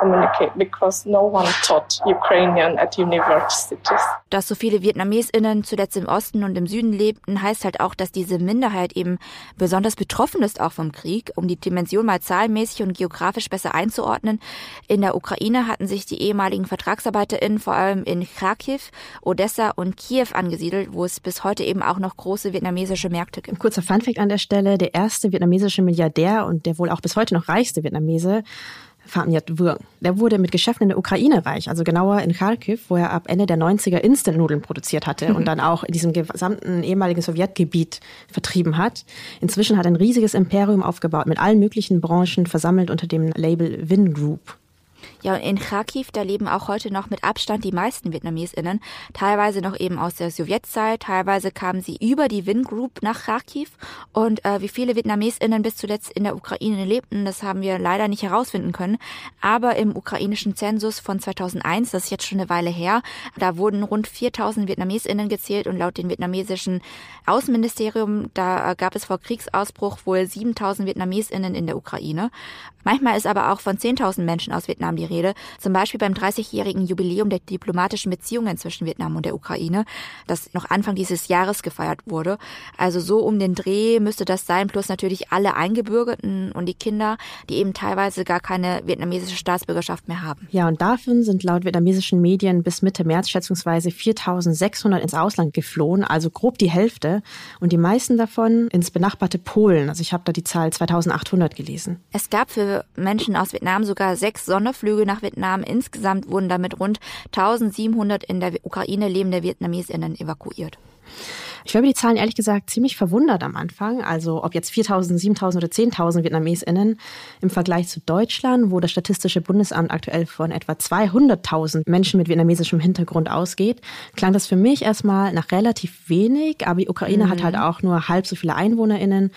communicate 0.00 0.56
because 0.56 1.08
no 1.08 1.22
one 1.22 1.46
taught 1.62 2.00
Ukrainian 2.04 2.78
at 2.78 2.98
universities. 2.98 4.00
Dass 4.30 4.48
so 4.48 4.54
viele 4.54 4.82
VietnamesInnen 4.82 5.64
zuletzt 5.64 5.96
im 5.96 6.06
Osten 6.06 6.44
und 6.44 6.56
im 6.56 6.66
Süden 6.66 6.92
lebten, 6.92 7.42
heißt 7.42 7.64
halt 7.64 7.80
auch, 7.80 7.94
dass 7.94 8.12
diese 8.12 8.38
Minderheit 8.38 8.92
eben 8.92 9.18
besonders 9.56 9.96
betroffen 9.96 10.42
ist 10.42 10.60
auch 10.60 10.72
vom 10.72 10.92
Krieg. 10.92 11.32
Um 11.36 11.48
die 11.48 11.56
Dimension 11.56 12.06
mal 12.06 12.20
zahlenmäßig 12.20 12.82
und 12.82 12.96
geografisch 12.96 13.48
besser 13.48 13.74
einzuordnen. 13.74 14.40
In 14.88 15.00
der 15.00 15.14
Ukraine 15.14 15.66
hatten 15.66 15.86
sich 15.86 16.06
die 16.06 16.22
ehemaligen 16.22 16.66
VertragsarbeiterInnen 16.66 17.58
vor 17.58 17.74
allem 17.74 18.04
in 18.04 18.26
Kharkiv, 18.26 18.90
Odessa 19.22 19.70
und 19.70 19.96
Kiew 19.96 20.28
angesiedelt, 20.32 20.92
wo 20.92 21.04
es 21.04 21.20
bis 21.20 21.44
heute 21.44 21.64
eben 21.64 21.82
auch 21.82 21.98
noch 21.98 22.16
große 22.16 22.52
vietnamesische 22.52 23.10
Märkte 23.10 23.42
gibt. 23.42 23.56
Ein 23.56 23.58
kurzer 23.58 23.82
Funfact 23.82 24.18
an 24.18 24.28
der 24.28 24.38
Stelle. 24.38 24.78
Der 24.78 24.94
erste 24.94 25.32
vietnamesische 25.32 25.82
Milliardär 25.82 26.46
und 26.46 26.66
der 26.66 26.78
wohl 26.80 26.90
auch 26.90 27.00
bis 27.00 27.14
heute 27.14 27.34
noch 27.34 27.48
reichste 27.48 27.84
Vietnamese, 27.84 28.42
Nhật 29.26 29.58
Vuong. 29.58 29.78
Der 30.00 30.18
wurde 30.18 30.38
mit 30.38 30.52
Geschäften 30.52 30.84
in 30.84 30.88
der 30.90 30.98
Ukraine 30.98 31.44
reich, 31.44 31.68
also 31.68 31.84
genauer 31.84 32.20
in 32.20 32.32
Kharkiv, 32.32 32.88
wo 32.88 32.96
er 32.96 33.10
ab 33.10 33.24
Ende 33.26 33.46
der 33.46 33.56
90er 33.56 33.98
Instant-Nudeln 33.98 34.62
produziert 34.62 35.06
hatte 35.06 35.34
und 35.34 35.46
dann 35.46 35.60
auch 35.60 35.84
in 35.84 35.92
diesem 35.92 36.12
gesamten 36.12 36.82
ehemaligen 36.82 37.22
Sowjetgebiet 37.22 38.00
vertrieben 38.30 38.76
hat. 38.76 39.04
Inzwischen 39.40 39.76
hat 39.76 39.86
er 39.86 39.92
ein 39.92 39.96
riesiges 39.96 40.34
Imperium 40.34 40.82
aufgebaut 40.82 41.26
mit 41.26 41.38
allen 41.38 41.58
möglichen 41.58 42.00
Branchen 42.00 42.46
versammelt 42.46 42.90
unter 42.90 43.06
dem 43.06 43.32
Label 43.34 43.88
Vin 43.88 44.12
Group. 44.12 44.56
Ja, 45.22 45.34
in 45.36 45.58
Kharkiv, 45.58 46.10
da 46.12 46.22
leben 46.22 46.48
auch 46.48 46.68
heute 46.68 46.90
noch 46.92 47.10
mit 47.10 47.24
Abstand 47.24 47.64
die 47.64 47.72
meisten 47.72 48.12
VietnamesInnen, 48.12 48.80
teilweise 49.12 49.60
noch 49.60 49.78
eben 49.78 49.98
aus 49.98 50.14
der 50.14 50.30
Sowjetzeit, 50.30 51.02
teilweise 51.02 51.50
kamen 51.50 51.82
sie 51.82 51.98
über 52.00 52.28
die 52.28 52.46
Win 52.46 52.62
Group 52.64 53.02
nach 53.02 53.24
Kharkiv 53.24 53.72
und 54.12 54.44
äh, 54.44 54.62
wie 54.62 54.68
viele 54.68 54.96
VietnamesInnen 54.96 55.62
bis 55.62 55.76
zuletzt 55.76 56.10
in 56.12 56.24
der 56.24 56.36
Ukraine 56.36 56.84
lebten, 56.86 57.24
das 57.24 57.42
haben 57.42 57.60
wir 57.60 57.78
leider 57.78 58.08
nicht 58.08 58.22
herausfinden 58.22 58.72
können, 58.72 58.96
aber 59.40 59.76
im 59.76 59.94
ukrainischen 59.94 60.56
Zensus 60.56 61.00
von 61.00 61.20
2001, 61.20 61.90
das 61.90 62.04
ist 62.04 62.10
jetzt 62.10 62.26
schon 62.26 62.40
eine 62.40 62.48
Weile 62.48 62.70
her, 62.70 63.02
da 63.36 63.58
wurden 63.58 63.82
rund 63.82 64.06
4000 64.06 64.68
VietnamesInnen 64.68 65.28
gezählt 65.28 65.66
und 65.66 65.76
laut 65.76 65.98
dem 65.98 66.08
vietnamesischen 66.08 66.80
Außenministerium, 67.26 68.30
da 68.32 68.74
gab 68.74 68.96
es 68.96 69.04
vor 69.04 69.18
Kriegsausbruch 69.18 69.98
wohl 70.04 70.26
7000 70.26 70.88
VietnamesInnen 70.88 71.54
in 71.54 71.66
der 71.66 71.76
Ukraine. 71.76 72.30
Manchmal 72.84 73.16
ist 73.16 73.26
aber 73.26 73.52
auch 73.52 73.60
von 73.60 73.76
10.000 73.76 74.22
Menschen 74.22 74.52
aus 74.52 74.68
Vietnam 74.68 74.96
die 74.96 75.04
Rede, 75.04 75.34
zum 75.58 75.72
Beispiel 75.72 75.98
beim 75.98 76.14
30-jährigen 76.14 76.86
Jubiläum 76.86 77.28
der 77.28 77.40
diplomatischen 77.40 78.10
Beziehungen 78.10 78.56
zwischen 78.56 78.86
Vietnam 78.86 79.16
und 79.16 79.26
der 79.26 79.34
Ukraine, 79.34 79.84
das 80.26 80.52
noch 80.54 80.70
Anfang 80.70 80.94
dieses 80.94 81.28
Jahres 81.28 81.62
gefeiert 81.62 82.00
wurde. 82.06 82.38
Also 82.76 83.00
so 83.00 83.18
um 83.18 83.38
den 83.38 83.54
Dreh 83.54 84.00
müsste 84.00 84.24
das 84.24 84.46
sein, 84.46 84.68
plus 84.68 84.88
natürlich 84.88 85.32
alle 85.32 85.54
Eingebürgerten 85.54 86.52
und 86.52 86.66
die 86.66 86.74
Kinder, 86.74 87.18
die 87.48 87.56
eben 87.56 87.74
teilweise 87.74 88.24
gar 88.24 88.40
keine 88.40 88.80
vietnamesische 88.84 89.36
Staatsbürgerschaft 89.36 90.08
mehr 90.08 90.22
haben. 90.22 90.48
Ja, 90.50 90.68
und 90.68 90.80
davon 90.80 91.22
sind 91.22 91.42
laut 91.42 91.64
vietnamesischen 91.64 92.20
Medien 92.20 92.62
bis 92.62 92.82
Mitte 92.82 93.04
März 93.04 93.28
schätzungsweise 93.28 93.90
4.600 93.90 94.98
ins 94.98 95.14
Ausland 95.14 95.54
geflohen, 95.54 96.04
also 96.04 96.30
grob 96.30 96.58
die 96.58 96.70
Hälfte. 96.70 97.22
Und 97.60 97.72
die 97.72 97.78
meisten 97.78 98.16
davon 98.16 98.68
ins 98.68 98.90
benachbarte 98.90 99.38
Polen. 99.38 99.88
Also 99.88 100.00
ich 100.02 100.12
habe 100.12 100.22
da 100.24 100.32
die 100.32 100.44
Zahl 100.44 100.68
2.800 100.68 101.54
gelesen. 101.54 102.00
Es 102.12 102.30
gab 102.30 102.50
für 102.50 102.69
Menschen 102.96 103.36
aus 103.36 103.52
Vietnam 103.52 103.84
sogar 103.84 104.16
sechs 104.16 104.46
Sonderflüge 104.46 105.06
nach 105.06 105.22
Vietnam. 105.22 105.62
Insgesamt 105.62 106.28
wurden 106.28 106.48
damit 106.48 106.80
rund 106.80 107.00
1700 107.26 108.24
in 108.24 108.40
der 108.40 108.52
Ukraine 108.62 109.08
lebende 109.08 109.42
VietnamesInnen 109.42 110.18
evakuiert. 110.18 110.78
Ich 111.64 111.74
war 111.74 111.80
über 111.80 111.88
die 111.88 111.94
Zahlen 111.94 112.16
ehrlich 112.16 112.34
gesagt 112.34 112.70
ziemlich 112.70 112.96
verwundert 112.96 113.42
am 113.42 113.56
Anfang. 113.56 114.02
Also 114.02 114.42
ob 114.44 114.54
jetzt 114.54 114.72
4.000, 114.72 115.18
7.000 115.18 115.56
oder 115.56 115.68
10.000 115.68 116.24
VietnamesInnen 116.24 116.98
im 117.40 117.50
Vergleich 117.50 117.88
zu 117.88 118.00
Deutschland, 118.00 118.70
wo 118.70 118.80
das 118.80 118.90
Statistische 118.90 119.40
Bundesamt 119.40 119.90
aktuell 119.90 120.26
von 120.26 120.50
etwa 120.50 120.72
200.000 120.72 121.88
Menschen 121.88 122.18
mit 122.18 122.28
vietnamesischem 122.28 122.80
Hintergrund 122.80 123.30
ausgeht, 123.30 123.80
klang 124.16 124.32
das 124.32 124.46
für 124.46 124.56
mich 124.56 124.82
erstmal 124.82 125.32
nach 125.32 125.50
relativ 125.52 126.08
wenig. 126.08 126.66
Aber 126.66 126.80
die 126.80 126.88
Ukraine 126.88 127.26
mhm. 127.26 127.30
hat 127.30 127.42
halt 127.42 127.56
auch 127.56 127.82
nur 127.82 128.08
halb 128.08 128.26
so 128.26 128.36
viele 128.36 128.54
EinwohnerInnen. 128.54 129.30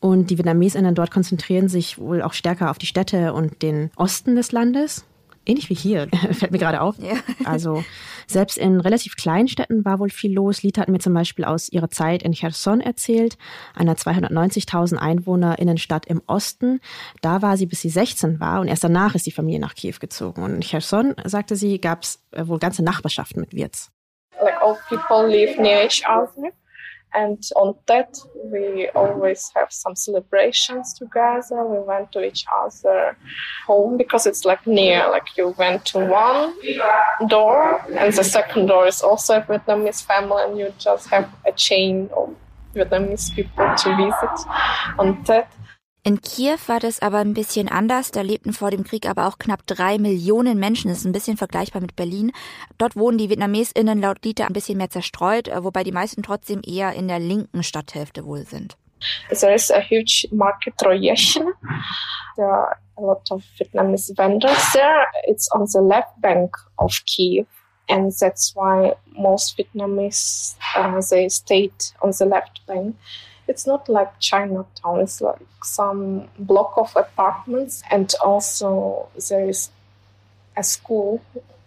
Und 0.00 0.30
die 0.30 0.38
VietnamesInnen 0.38 0.94
dort 0.94 1.10
konzentrieren 1.10 1.68
sich 1.68 1.98
wohl 1.98 2.22
auch 2.22 2.32
stärker 2.32 2.70
auf 2.70 2.78
die 2.78 2.86
Städte 2.86 3.32
und 3.34 3.62
den 3.62 3.90
Osten 3.96 4.36
des 4.36 4.52
Landes 4.52 5.04
ähnlich 5.50 5.70
wie 5.70 5.74
hier, 5.74 6.08
fällt 6.32 6.52
mir 6.52 6.58
gerade 6.58 6.80
auf. 6.80 6.96
Ja. 6.98 7.14
Also 7.44 7.82
selbst 8.26 8.58
in 8.58 8.80
relativ 8.80 9.16
kleinen 9.16 9.48
Städten 9.48 9.84
war 9.84 9.98
wohl 9.98 10.10
viel 10.10 10.32
los. 10.32 10.62
Lita 10.62 10.82
hat 10.82 10.88
mir 10.88 11.00
zum 11.00 11.14
Beispiel 11.14 11.44
aus 11.44 11.68
ihrer 11.68 11.90
Zeit 11.90 12.22
in 12.22 12.32
Cherson 12.32 12.80
erzählt, 12.80 13.36
einer 13.74 13.94
290.000 13.94 14.96
Einwohnerinnenstadt 14.96 16.06
im 16.06 16.22
Osten. 16.26 16.80
Da 17.22 17.42
war 17.42 17.56
sie, 17.56 17.66
bis 17.66 17.80
sie 17.80 17.88
16 17.88 18.38
war 18.38 18.60
und 18.60 18.68
erst 18.68 18.84
danach 18.84 19.14
ist 19.14 19.26
die 19.26 19.32
Familie 19.32 19.58
nach 19.58 19.74
Kiew 19.74 19.96
gezogen. 20.00 20.42
Und 20.42 20.54
in 20.54 20.60
Cherson, 20.60 21.14
sagte 21.24 21.56
sie, 21.56 21.80
gab 21.80 22.02
es 22.02 22.22
äh, 22.30 22.46
wohl 22.46 22.58
ganze 22.58 22.84
Nachbarschaften 22.84 23.40
mit 23.40 23.54
Wirts. 23.54 23.90
Like 24.40 24.62
all 24.62 24.78
people 24.88 25.26
live 25.28 25.58
near 25.58 25.84
each 25.84 26.04
other. 26.08 26.52
And 27.12 27.42
on 27.56 27.74
that, 27.86 28.18
we 28.44 28.88
always 28.94 29.50
have 29.56 29.72
some 29.72 29.96
celebrations 29.96 30.94
together. 30.94 31.64
We 31.66 31.80
went 31.80 32.12
to 32.12 32.24
each 32.24 32.44
other 32.54 33.16
home 33.66 33.96
because 33.96 34.26
it's 34.26 34.44
like 34.44 34.66
near, 34.66 35.08
like 35.10 35.36
you 35.36 35.48
went 35.58 35.84
to 35.86 35.98
one 36.06 36.54
door 37.28 37.84
and 37.96 38.12
the 38.12 38.24
second 38.24 38.66
door 38.66 38.86
is 38.86 39.02
also 39.02 39.38
a 39.38 39.40
Vietnamese 39.42 40.04
family 40.04 40.42
and 40.44 40.58
you 40.58 40.72
just 40.78 41.08
have 41.08 41.28
a 41.46 41.52
chain 41.52 42.10
of 42.16 42.34
Vietnamese 42.74 43.34
people 43.34 43.74
to 43.76 43.96
visit 43.96 44.46
on 44.98 45.22
that. 45.24 45.52
In 46.02 46.22
Kiew 46.22 46.56
war 46.66 46.80
das 46.80 47.02
aber 47.02 47.18
ein 47.18 47.34
bisschen 47.34 47.68
anders. 47.68 48.10
Da 48.10 48.22
lebten 48.22 48.54
vor 48.54 48.70
dem 48.70 48.84
Krieg 48.84 49.06
aber 49.06 49.26
auch 49.26 49.38
knapp 49.38 49.66
drei 49.66 49.98
Millionen 49.98 50.58
Menschen. 50.58 50.88
Das 50.88 50.98
ist 50.98 51.04
ein 51.04 51.12
bisschen 51.12 51.36
vergleichbar 51.36 51.82
mit 51.82 51.94
Berlin. 51.94 52.32
Dort 52.78 52.96
wohnen 52.96 53.18
die 53.18 53.28
VietnamesInnen 53.28 54.00
laut 54.00 54.24
Dieter 54.24 54.46
ein 54.46 54.54
bisschen 54.54 54.78
mehr 54.78 54.88
zerstreut, 54.88 55.48
äh, 55.48 55.62
wobei 55.62 55.84
die 55.84 55.92
meisten 55.92 56.22
trotzdem 56.22 56.62
eher 56.64 56.94
in 56.94 57.08
der 57.08 57.18
linken 57.18 57.62
Stadthälfte 57.62 58.24
wohl 58.24 58.46
sind. 58.46 58.76
There 59.30 59.54
is 59.54 59.70
a 59.70 59.80
huge 59.80 60.26
market 60.30 60.76
projection. 60.76 61.52
There 62.36 62.48
are 62.48 62.76
a 62.96 63.00
lot 63.00 63.30
of 63.30 63.42
Vietnamese 63.58 64.16
vendors 64.16 64.72
there. 64.72 65.06
It's 65.26 65.50
on 65.52 65.66
the 65.66 65.80
left 65.80 66.20
bank 66.20 66.56
of 66.76 66.92
Kiev. 67.06 67.46
And 67.88 68.12
that's 68.12 68.54
why 68.54 68.94
most 69.18 69.58
Vietnamese, 69.58 70.54
uh, 70.76 71.00
they 71.10 71.28
stayed 71.28 71.72
on 72.02 72.12
the 72.12 72.24
left 72.24 72.60
bank. 72.66 72.96
It's 73.50 73.66
not 73.66 73.88
like 73.88 74.10
Chinatown. 74.20 75.00
It's 75.00 75.20
like 75.20 75.40
some 75.62 76.28
block 76.38 76.76
of 76.76 76.96
apartments. 76.96 77.82
And 77.90 78.14
also 78.24 79.08
there 79.28 79.48
is 79.48 79.70
a 80.56 80.62
school, 80.62 81.20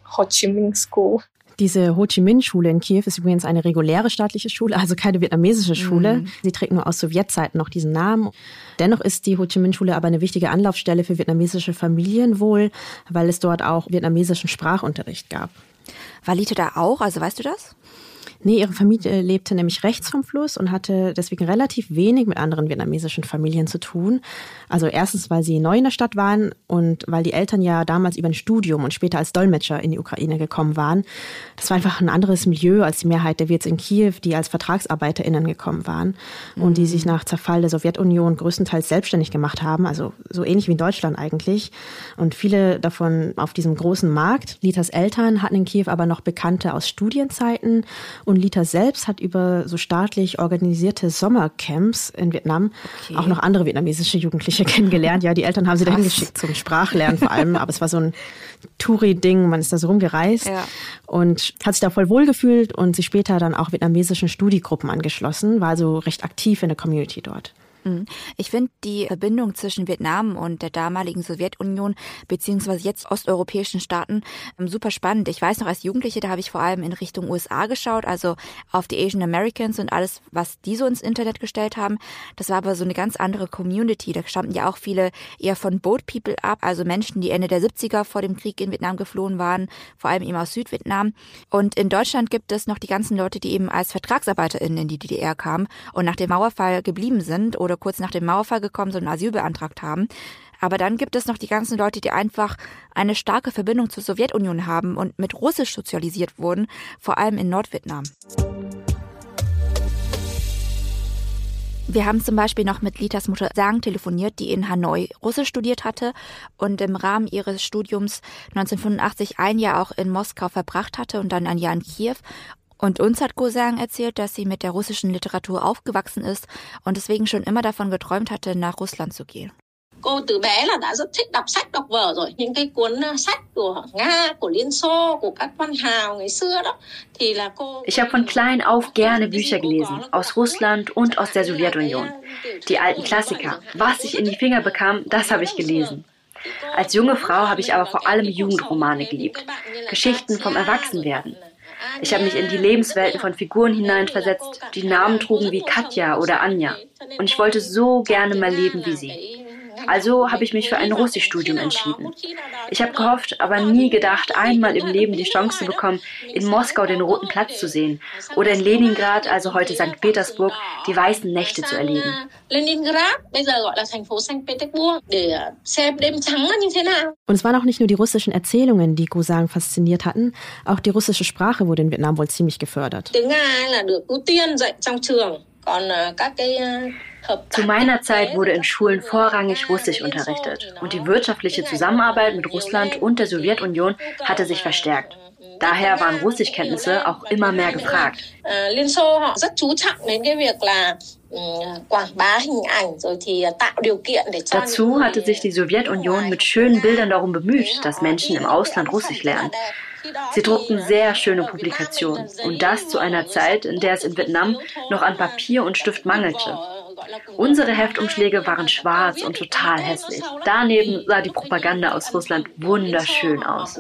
Ho 0.04 0.24
Chi 0.24 0.48
Minh 0.48 0.76
School. 0.76 1.22
Diese 1.60 1.96
Ho 1.96 2.06
Chi 2.08 2.22
Minh-Schule 2.22 2.70
in 2.70 2.80
Kiew 2.80 3.04
ist 3.06 3.20
übrigens 3.20 3.46
eine 3.46 3.64
reguläre 3.64 4.10
staatliche 4.10 4.50
Schule, 4.50 4.78
also 4.78 4.96
keine 4.96 5.22
vietnamesische 5.22 5.76
Schule. 5.76 6.22
Mhm. 6.22 6.28
Sie 6.42 6.52
trägt 6.52 6.72
nur 6.72 6.88
aus 6.88 7.00
Sowjetzeiten 7.00 7.58
noch 7.58 7.70
diesen 7.70 7.92
Namen. 7.92 8.32
Dennoch 8.80 9.02
ist 9.02 9.28
die 9.28 9.38
Ho 9.38 9.46
Chi 9.46 9.60
Minh-Schule 9.60 9.96
aber 9.96 10.08
eine 10.08 10.22
wichtige 10.22 10.50
Anlaufstelle 10.50 11.04
für 11.04 11.18
vietnamesische 11.18 11.74
Familien 11.74 12.40
wohl, 12.40 12.72
weil 13.10 13.30
es 13.30 13.40
dort 13.40 13.62
auch 13.62 13.88
vietnamesischen 13.88 14.48
Sprachunterricht 14.48 15.30
gab. 15.30 15.50
War 16.26 16.36
Lite 16.36 16.56
da 16.56 16.72
auch? 16.76 17.02
Also 17.02 17.22
weißt 17.22 17.40
du 17.40 17.44
das? 17.44 17.76
Nee, 18.44 18.60
ihre 18.60 18.74
Familie 18.74 19.22
lebte 19.22 19.56
nämlich 19.56 19.84
rechts 19.84 20.10
vom 20.10 20.24
Fluss 20.24 20.58
und 20.58 20.72
hatte 20.72 21.14
deswegen 21.14 21.46
relativ 21.46 21.88
wenig 21.90 22.28
mit 22.28 22.38
anderen 22.38 22.70
vietnamesischen 22.70 23.24
Familien 23.24 23.68
zu 23.68 23.80
tun. 23.80 24.22
Also 24.70 24.88
erstens, 24.88 25.30
weil 25.30 25.44
sie 25.44 25.60
neu 25.60 25.78
in 25.78 25.84
der 25.84 25.92
Stadt 25.92 26.16
waren 26.16 26.52
und 26.68 27.04
weil 27.08 27.24
die 27.24 27.34
Eltern 27.34 27.62
ja 27.62 27.86
damals 27.86 28.18
über 28.18 28.28
ein 28.28 28.34
Studium 28.34 28.84
und 28.84 28.94
später 28.94 29.18
als 29.18 29.34
Dolmetscher 29.34 29.84
in 29.84 29.92
die 29.92 30.00
Ukraine 30.00 30.38
gekommen 30.38 30.76
waren. 30.76 31.04
Das 31.56 31.70
war 31.70 31.78
einfach 31.78 32.02
ein 32.02 32.10
anderes 32.10 32.46
Milieu 32.46 32.84
als 32.84 33.00
die 33.00 33.08
Mehrheit 33.08 33.40
der 33.40 33.50
Wirts 33.50 33.66
in 33.66 33.78
Kiew, 33.78 34.14
die 34.24 34.36
als 34.36 34.48
VertragsarbeiterInnen 34.48 35.46
gekommen 35.46 35.88
waren 35.88 36.16
mhm. 36.56 36.64
und 36.64 36.78
die 36.78 36.86
sich 36.86 37.06
nach 37.06 37.24
Zerfall 37.24 37.62
der 37.62 37.70
Sowjetunion 37.70 38.36
größtenteils 38.36 38.90
selbstständig 38.90 39.32
gemacht 39.32 39.62
haben, 39.62 39.86
also 39.86 40.14
so 40.30 40.44
ähnlich 40.44 40.68
wie 40.68 40.74
in 40.74 40.78
Deutschland 40.78 41.18
eigentlich. 41.18 41.72
Und 42.18 42.36
viele 42.36 42.80
davon 42.80 43.34
auf 43.38 43.54
diesem 43.54 43.76
großen 43.76 44.10
Markt. 44.10 44.58
Litas 44.62 44.90
Eltern 44.90 45.42
hatten 45.42 45.56
in 45.56 45.66
Kiew 45.66 45.86
aber 45.88 46.06
noch 46.06 46.22
Bekannte 46.22 46.74
aus 46.74 46.88
Studienzeiten 46.88 47.86
und 48.26 48.33
und 48.34 48.40
Lita 48.40 48.66
selbst 48.66 49.08
hat 49.08 49.20
über 49.20 49.68
so 49.68 49.78
staatlich 49.78 50.40
organisierte 50.40 51.12
Sommercamps 51.12 52.10
in 52.10 52.34
Vietnam 52.34 52.72
okay. 53.04 53.16
auch 53.16 53.28
noch 53.28 53.38
andere 53.38 53.68
vietnamesische 53.68 54.18
Jugendliche 54.18 54.66
kennengelernt. 54.66 55.22
Ja, 55.22 55.36
die 55.36 55.44
Eltern 55.44 55.68
haben 55.68 55.78
sie 55.78 55.86
dahin 55.86 56.04
geschickt 56.04 56.36
zum 56.36 56.56
Sprachlernen 56.56 57.20
vor 57.20 57.30
allem, 57.30 57.56
aber 57.56 57.70
es 57.70 57.80
war 57.80 57.88
so 57.88 57.98
ein 57.98 58.14
Touri-Ding, 58.80 59.48
man 59.48 59.60
ist 59.60 59.72
da 59.72 59.78
so 59.78 59.86
rumgereist 59.86 60.48
ja. 60.48 60.64
und 61.06 61.54
hat 61.64 61.76
sich 61.76 61.82
da 61.82 61.92
voll 61.92 62.10
wohlgefühlt 62.10 62.74
und 62.74 62.96
sich 62.96 63.06
später 63.06 63.38
dann 63.38 63.54
auch 63.54 63.72
vietnamesischen 63.72 64.30
Studiegruppen 64.30 64.90
angeschlossen, 64.90 65.62
war 65.62 65.70
also 65.70 66.00
recht 66.00 66.24
aktiv 66.24 66.64
in 66.64 66.70
der 66.70 66.76
Community 66.76 67.22
dort. 67.22 67.54
Mhm. 67.84 68.06
Ich 68.38 68.50
finde 68.50 68.72
die 68.84 69.08
Verbindung 69.08 69.56
zwischen 69.56 69.88
Vietnam 69.88 70.36
und 70.36 70.62
der 70.62 70.70
damaligen 70.70 71.22
Sowjetunion 71.22 71.96
beziehungsweise 72.28 72.84
jetzt 72.84 73.10
osteuropäischen 73.12 73.80
Staaten 73.80 74.22
ähm, 74.60 74.68
super 74.68 74.92
spannend. 74.92 75.28
Ich 75.28 75.42
weiß 75.42 75.60
noch, 75.60 75.68
als 75.68 75.84
Jugendliche, 75.84 76.20
da 76.20 76.30
habe 76.30 76.40
ich 76.40 76.52
vor 76.52 76.62
allem 76.62 76.84
in 76.84 76.94
Richtung 76.94 77.30
USA 77.30 77.66
geschaut, 77.68 78.06
also 78.06 78.36
auf 78.72 78.88
die 78.88 79.04
Asian 79.04 79.24
Americans 79.24 79.80
und 79.80 79.92
alles, 79.92 80.22
was 80.32 80.60
die 80.62 80.76
so 80.76 80.86
ins 80.86 81.02
Internet 81.02 81.40
gestellt 81.40 81.78
haben. 81.78 81.98
Das 82.36 82.50
war 82.50 82.58
aber 82.58 82.76
so 82.76 82.84
eine 82.84 82.94
ganz 82.94 83.16
andere 83.16 83.48
Community. 83.48 84.14
Da 84.14 84.22
stammten 84.26 84.54
ja 84.54 84.70
auch 84.70 84.78
viele 84.78 85.12
eher 85.40 85.56
von 85.56 85.80
Boat 85.80 86.06
People 86.06 86.36
ab, 86.42 86.60
also 86.62 86.84
Menschen, 86.84 87.22
die 87.22 87.32
Ende 87.32 87.48
der 87.48 87.62
70er 87.62 88.04
vor 88.04 88.22
dem 88.22 88.36
Krieg 88.36 88.60
in 88.62 88.72
Vietnam 88.72 88.98
geflohen 88.98 89.38
waren, 89.38 89.68
vor 89.98 90.10
allem 90.10 90.24
eben 90.24 90.36
aus 90.36 90.54
Südvietnam. 90.54 91.14
Und 91.50 91.76
in 91.76 91.90
Deutschland 91.90 92.30
gibt 92.30 92.52
es 92.52 92.68
noch 92.68 92.78
die 92.78 92.88
ganzen 92.88 93.18
Leute, 93.18 93.40
die 93.40 93.52
eben 93.52 93.70
als 93.70 93.92
VertragsarbeiterInnen 93.92 94.78
in 94.80 94.88
die 94.88 95.00
DDR 95.00 95.36
kamen 95.36 95.68
und 95.94 96.06
nach 96.06 96.16
dem 96.16 96.30
Mauerfall 96.30 96.82
geblieben 96.82 97.22
sind 97.22 97.60
oder 97.60 97.73
oder 97.74 97.80
kurz 97.80 98.00
nach 98.00 98.12
dem 98.12 98.26
Mauerfall 98.26 98.62
gekommen 98.62 98.92
sind 98.92 99.04
und 99.04 99.10
Asyl 99.10 99.32
beantragt 99.32 99.82
haben. 99.82 100.08
Aber 100.62 100.78
dann 100.78 100.98
gibt 100.98 101.16
es 101.16 101.26
noch 101.26 101.38
die 101.38 101.48
ganzen 101.48 101.78
Leute, 101.78 102.00
die 102.00 102.12
einfach 102.12 102.56
eine 102.96 103.16
starke 103.16 103.52
Verbindung 103.52 103.90
zur 103.90 104.04
Sowjetunion 104.04 104.66
haben 104.66 104.96
und 104.96 105.18
mit 105.20 105.34
Russisch 105.34 105.74
sozialisiert 105.74 106.38
wurden, 106.40 106.68
vor 107.00 107.18
allem 107.18 107.38
in 107.38 107.50
Nordvietnam. 107.50 108.04
Wir 111.86 112.06
haben 112.06 112.24
zum 112.24 112.36
Beispiel 112.36 112.64
noch 112.64 112.82
mit 112.82 113.00
Litas 113.00 113.28
Mutter 113.28 113.50
Sang 113.54 113.82
telefoniert, 113.82 114.40
die 114.40 114.52
in 114.52 114.70
Hanoi 114.70 115.10
Russisch 115.22 115.50
studiert 115.50 115.84
hatte 115.84 116.14
und 116.58 116.80
im 116.80 116.96
Rahmen 116.96 117.28
ihres 117.28 117.62
Studiums 117.62 118.22
1985 118.56 119.38
ein 119.38 119.60
Jahr 119.60 119.82
auch 119.82 119.92
in 119.92 120.10
Moskau 120.10 120.48
verbracht 120.48 120.98
hatte 120.98 121.20
und 121.20 121.30
dann 121.30 121.46
ein 121.46 121.58
Jahr 121.58 121.74
in 121.74 121.84
Kiew. 121.84 122.16
Und 122.84 123.00
uns 123.00 123.22
hat 123.22 123.36
Gosang 123.36 123.78
erzählt, 123.78 124.20
dass 124.20 124.36
sie 124.36 124.46
mit 124.46 124.62
der 124.62 124.72
russischen 124.72 125.10
Literatur 125.14 125.64
aufgewachsen 125.64 126.22
ist 126.22 126.48
und 126.84 126.98
deswegen 126.98 127.28
schon 127.28 127.44
immer 127.44 127.62
davon 127.62 127.90
geträumt 127.90 128.30
hatte, 128.30 128.58
nach 128.58 128.82
Russland 128.82 129.14
zu 129.14 129.24
gehen. 129.24 129.52
cô 130.02 130.22
từ 130.28 130.40
bé 130.40 130.66
là 130.66 130.78
đã 130.82 130.96
rất 130.96 131.10
thích 131.14 131.32
đọc 131.32 131.44
sách 131.48 131.72
đọc 131.72 131.86
vở 131.90 132.14
rồi. 132.16 132.34
Những 132.38 132.54
cái 132.54 132.70
cuốn 132.74 132.92
sách 133.18 133.40
của 133.56 133.84
nga 133.94 134.34
của 134.40 134.50
liên 134.50 134.72
xô 134.72 135.18
của 135.22 135.32
các 135.32 135.50
văn 135.58 135.74
hào 135.74 136.16
ngày 136.16 136.30
xưa 136.30 136.62
đó 136.64 136.76
thì 137.20 137.34
là 137.34 137.50
cô 137.56 137.84
Ich 137.86 138.00
habe 138.00 138.10
von 138.14 138.26
klein 138.26 138.60
auf 138.60 138.82
gerne 138.96 139.28
Bücher 139.30 139.62
gelesen 139.62 140.02
aus 140.12 140.38
Russland 140.38 140.90
und 140.96 141.16
aus 141.16 141.30
der 141.36 141.46
Sowjetunion. 141.46 142.08
Die 142.70 142.78
alten 142.80 143.04
Klassiker. 143.04 143.60
Was 143.74 144.04
ich 144.04 144.18
in 144.20 144.26
die 144.26 144.38
Finger 144.40 144.62
bekam 144.62 145.04
das 145.12 145.32
habe 145.32 145.44
ich 145.44 145.56
gelesen. 145.56 146.04
Als 146.76 146.94
junge 146.94 147.16
Frau 147.16 147.48
habe 147.48 147.62
ich 147.62 147.74
aber 147.74 147.86
vor 147.86 148.08
allem 148.08 148.26
Jugendromane 148.26 149.06
geliebt. 149.06 149.46
Geschichten 149.90 150.40
vom 150.40 150.56
Erwachsenwerden 150.56 151.36
ich 152.02 152.14
habe 152.14 152.24
mich 152.24 152.36
in 152.36 152.50
die 152.50 152.58
Lebenswelten 152.58 153.20
von 153.20 153.34
Figuren 153.34 153.74
hineinversetzt, 153.74 154.62
die 154.74 154.84
Namen 154.84 155.20
trugen 155.20 155.52
wie 155.52 155.64
Katja 155.64 156.18
oder 156.18 156.42
Anja. 156.42 156.78
Und 157.18 157.30
ich 157.30 157.38
wollte 157.38 157.62
so 157.62 158.04
gerne 158.04 158.36
mal 158.36 158.54
leben 158.54 158.86
wie 158.86 158.96
sie. 158.96 159.43
Also 159.88 160.32
habe 160.32 160.44
ich 160.44 160.54
mich 160.54 160.70
für 160.70 160.78
ein 160.78 160.92
Russischstudium 160.92 161.58
entschieden. 161.58 162.14
Ich 162.70 162.82
habe 162.82 162.94
gehofft, 162.94 163.40
aber 163.40 163.62
nie 163.62 163.90
gedacht, 163.90 164.36
einmal 164.36 164.76
im 164.78 164.88
Leben 164.88 165.14
die 165.14 165.24
Chance 165.24 165.60
zu 165.60 165.66
bekommen, 165.66 166.00
in 166.34 166.46
Moskau 166.46 166.86
den 166.86 167.02
Roten 167.02 167.28
Platz 167.28 167.60
zu 167.60 167.68
sehen 167.68 168.02
oder 168.36 168.52
in 168.52 168.62
Leningrad, 168.62 169.28
also 169.28 169.54
heute 169.54 169.74
St. 169.74 170.00
Petersburg, 170.02 170.54
die 170.88 170.96
weißen 170.96 171.32
Nächte 171.32 171.62
zu 171.64 171.76
erleben. 171.76 172.04
Und 177.26 177.36
es 177.36 177.44
waren 177.44 177.56
auch 177.56 177.64
nicht 177.64 177.80
nur 177.80 177.88
die 177.88 177.94
russischen 177.94 178.34
Erzählungen, 178.34 178.96
die 178.96 179.06
Gosang 179.06 179.48
fasziniert 179.48 180.06
hatten, 180.06 180.34
auch 180.66 180.80
die 180.80 180.90
russische 180.90 181.24
Sprache 181.24 181.68
wurde 181.68 181.82
in 181.84 181.92
Vietnam 181.92 182.18
wohl 182.18 182.28
ziemlich 182.28 182.60
gefördert. 182.60 183.12
Zu 187.50 187.64
meiner 187.64 188.02
Zeit 188.02 188.36
wurde 188.36 188.52
in 188.52 188.64
Schulen 188.64 189.02
vorrangig 189.02 189.70
Russisch 189.70 190.02
unterrichtet 190.02 190.76
und 190.82 190.92
die 190.94 191.06
wirtschaftliche 191.06 191.64
Zusammenarbeit 191.64 192.36
mit 192.36 192.52
Russland 192.52 193.02
und 193.02 193.20
der 193.20 193.28
Sowjetunion 193.28 193.96
hatte 194.24 194.46
sich 194.46 194.62
verstärkt. 194.62 195.18
Daher 195.60 196.00
waren 196.00 196.20
Russischkenntnisse 196.20 197.08
auch 197.08 197.24
immer 197.26 197.52
mehr 197.52 197.72
gefragt. 197.72 198.24
Dazu 204.52 205.02
hatte 205.02 205.22
sich 205.22 205.40
die 205.40 205.52
Sowjetunion 205.52 206.30
mit 206.30 206.44
schönen 206.44 206.82
Bildern 206.82 207.10
darum 207.10 207.32
bemüht, 207.32 207.80
dass 207.84 208.02
Menschen 208.02 208.36
im 208.36 208.46
Ausland 208.46 208.92
Russisch 208.92 209.24
lernen. 209.24 209.52
Sie 210.34 210.42
druckten 210.42 210.82
sehr 210.82 211.16
schöne 211.16 211.44
Publikationen 211.44 212.30
und 212.44 212.62
das 212.62 212.90
zu 212.90 212.98
einer 212.98 213.28
Zeit, 213.28 213.66
in 213.66 213.80
der 213.80 213.94
es 213.94 214.04
in 214.04 214.18
Vietnam 214.18 214.60
noch 214.90 215.02
an 215.02 215.18
Papier 215.18 215.64
und 215.64 215.78
Stift 215.78 216.06
mangelte. 216.06 216.58
Unsere 217.38 217.72
Heftumschläge 217.72 218.46
waren 218.46 218.68
schwarz 218.68 219.22
und 219.22 219.38
total 219.38 219.80
hässlich. 219.80 220.22
Daneben 220.46 221.04
sah 221.08 221.22
die 221.22 221.30
Propaganda 221.30 221.94
aus 221.94 222.14
Russland 222.14 222.50
wunderschön 222.58 223.44
aus. 223.44 223.78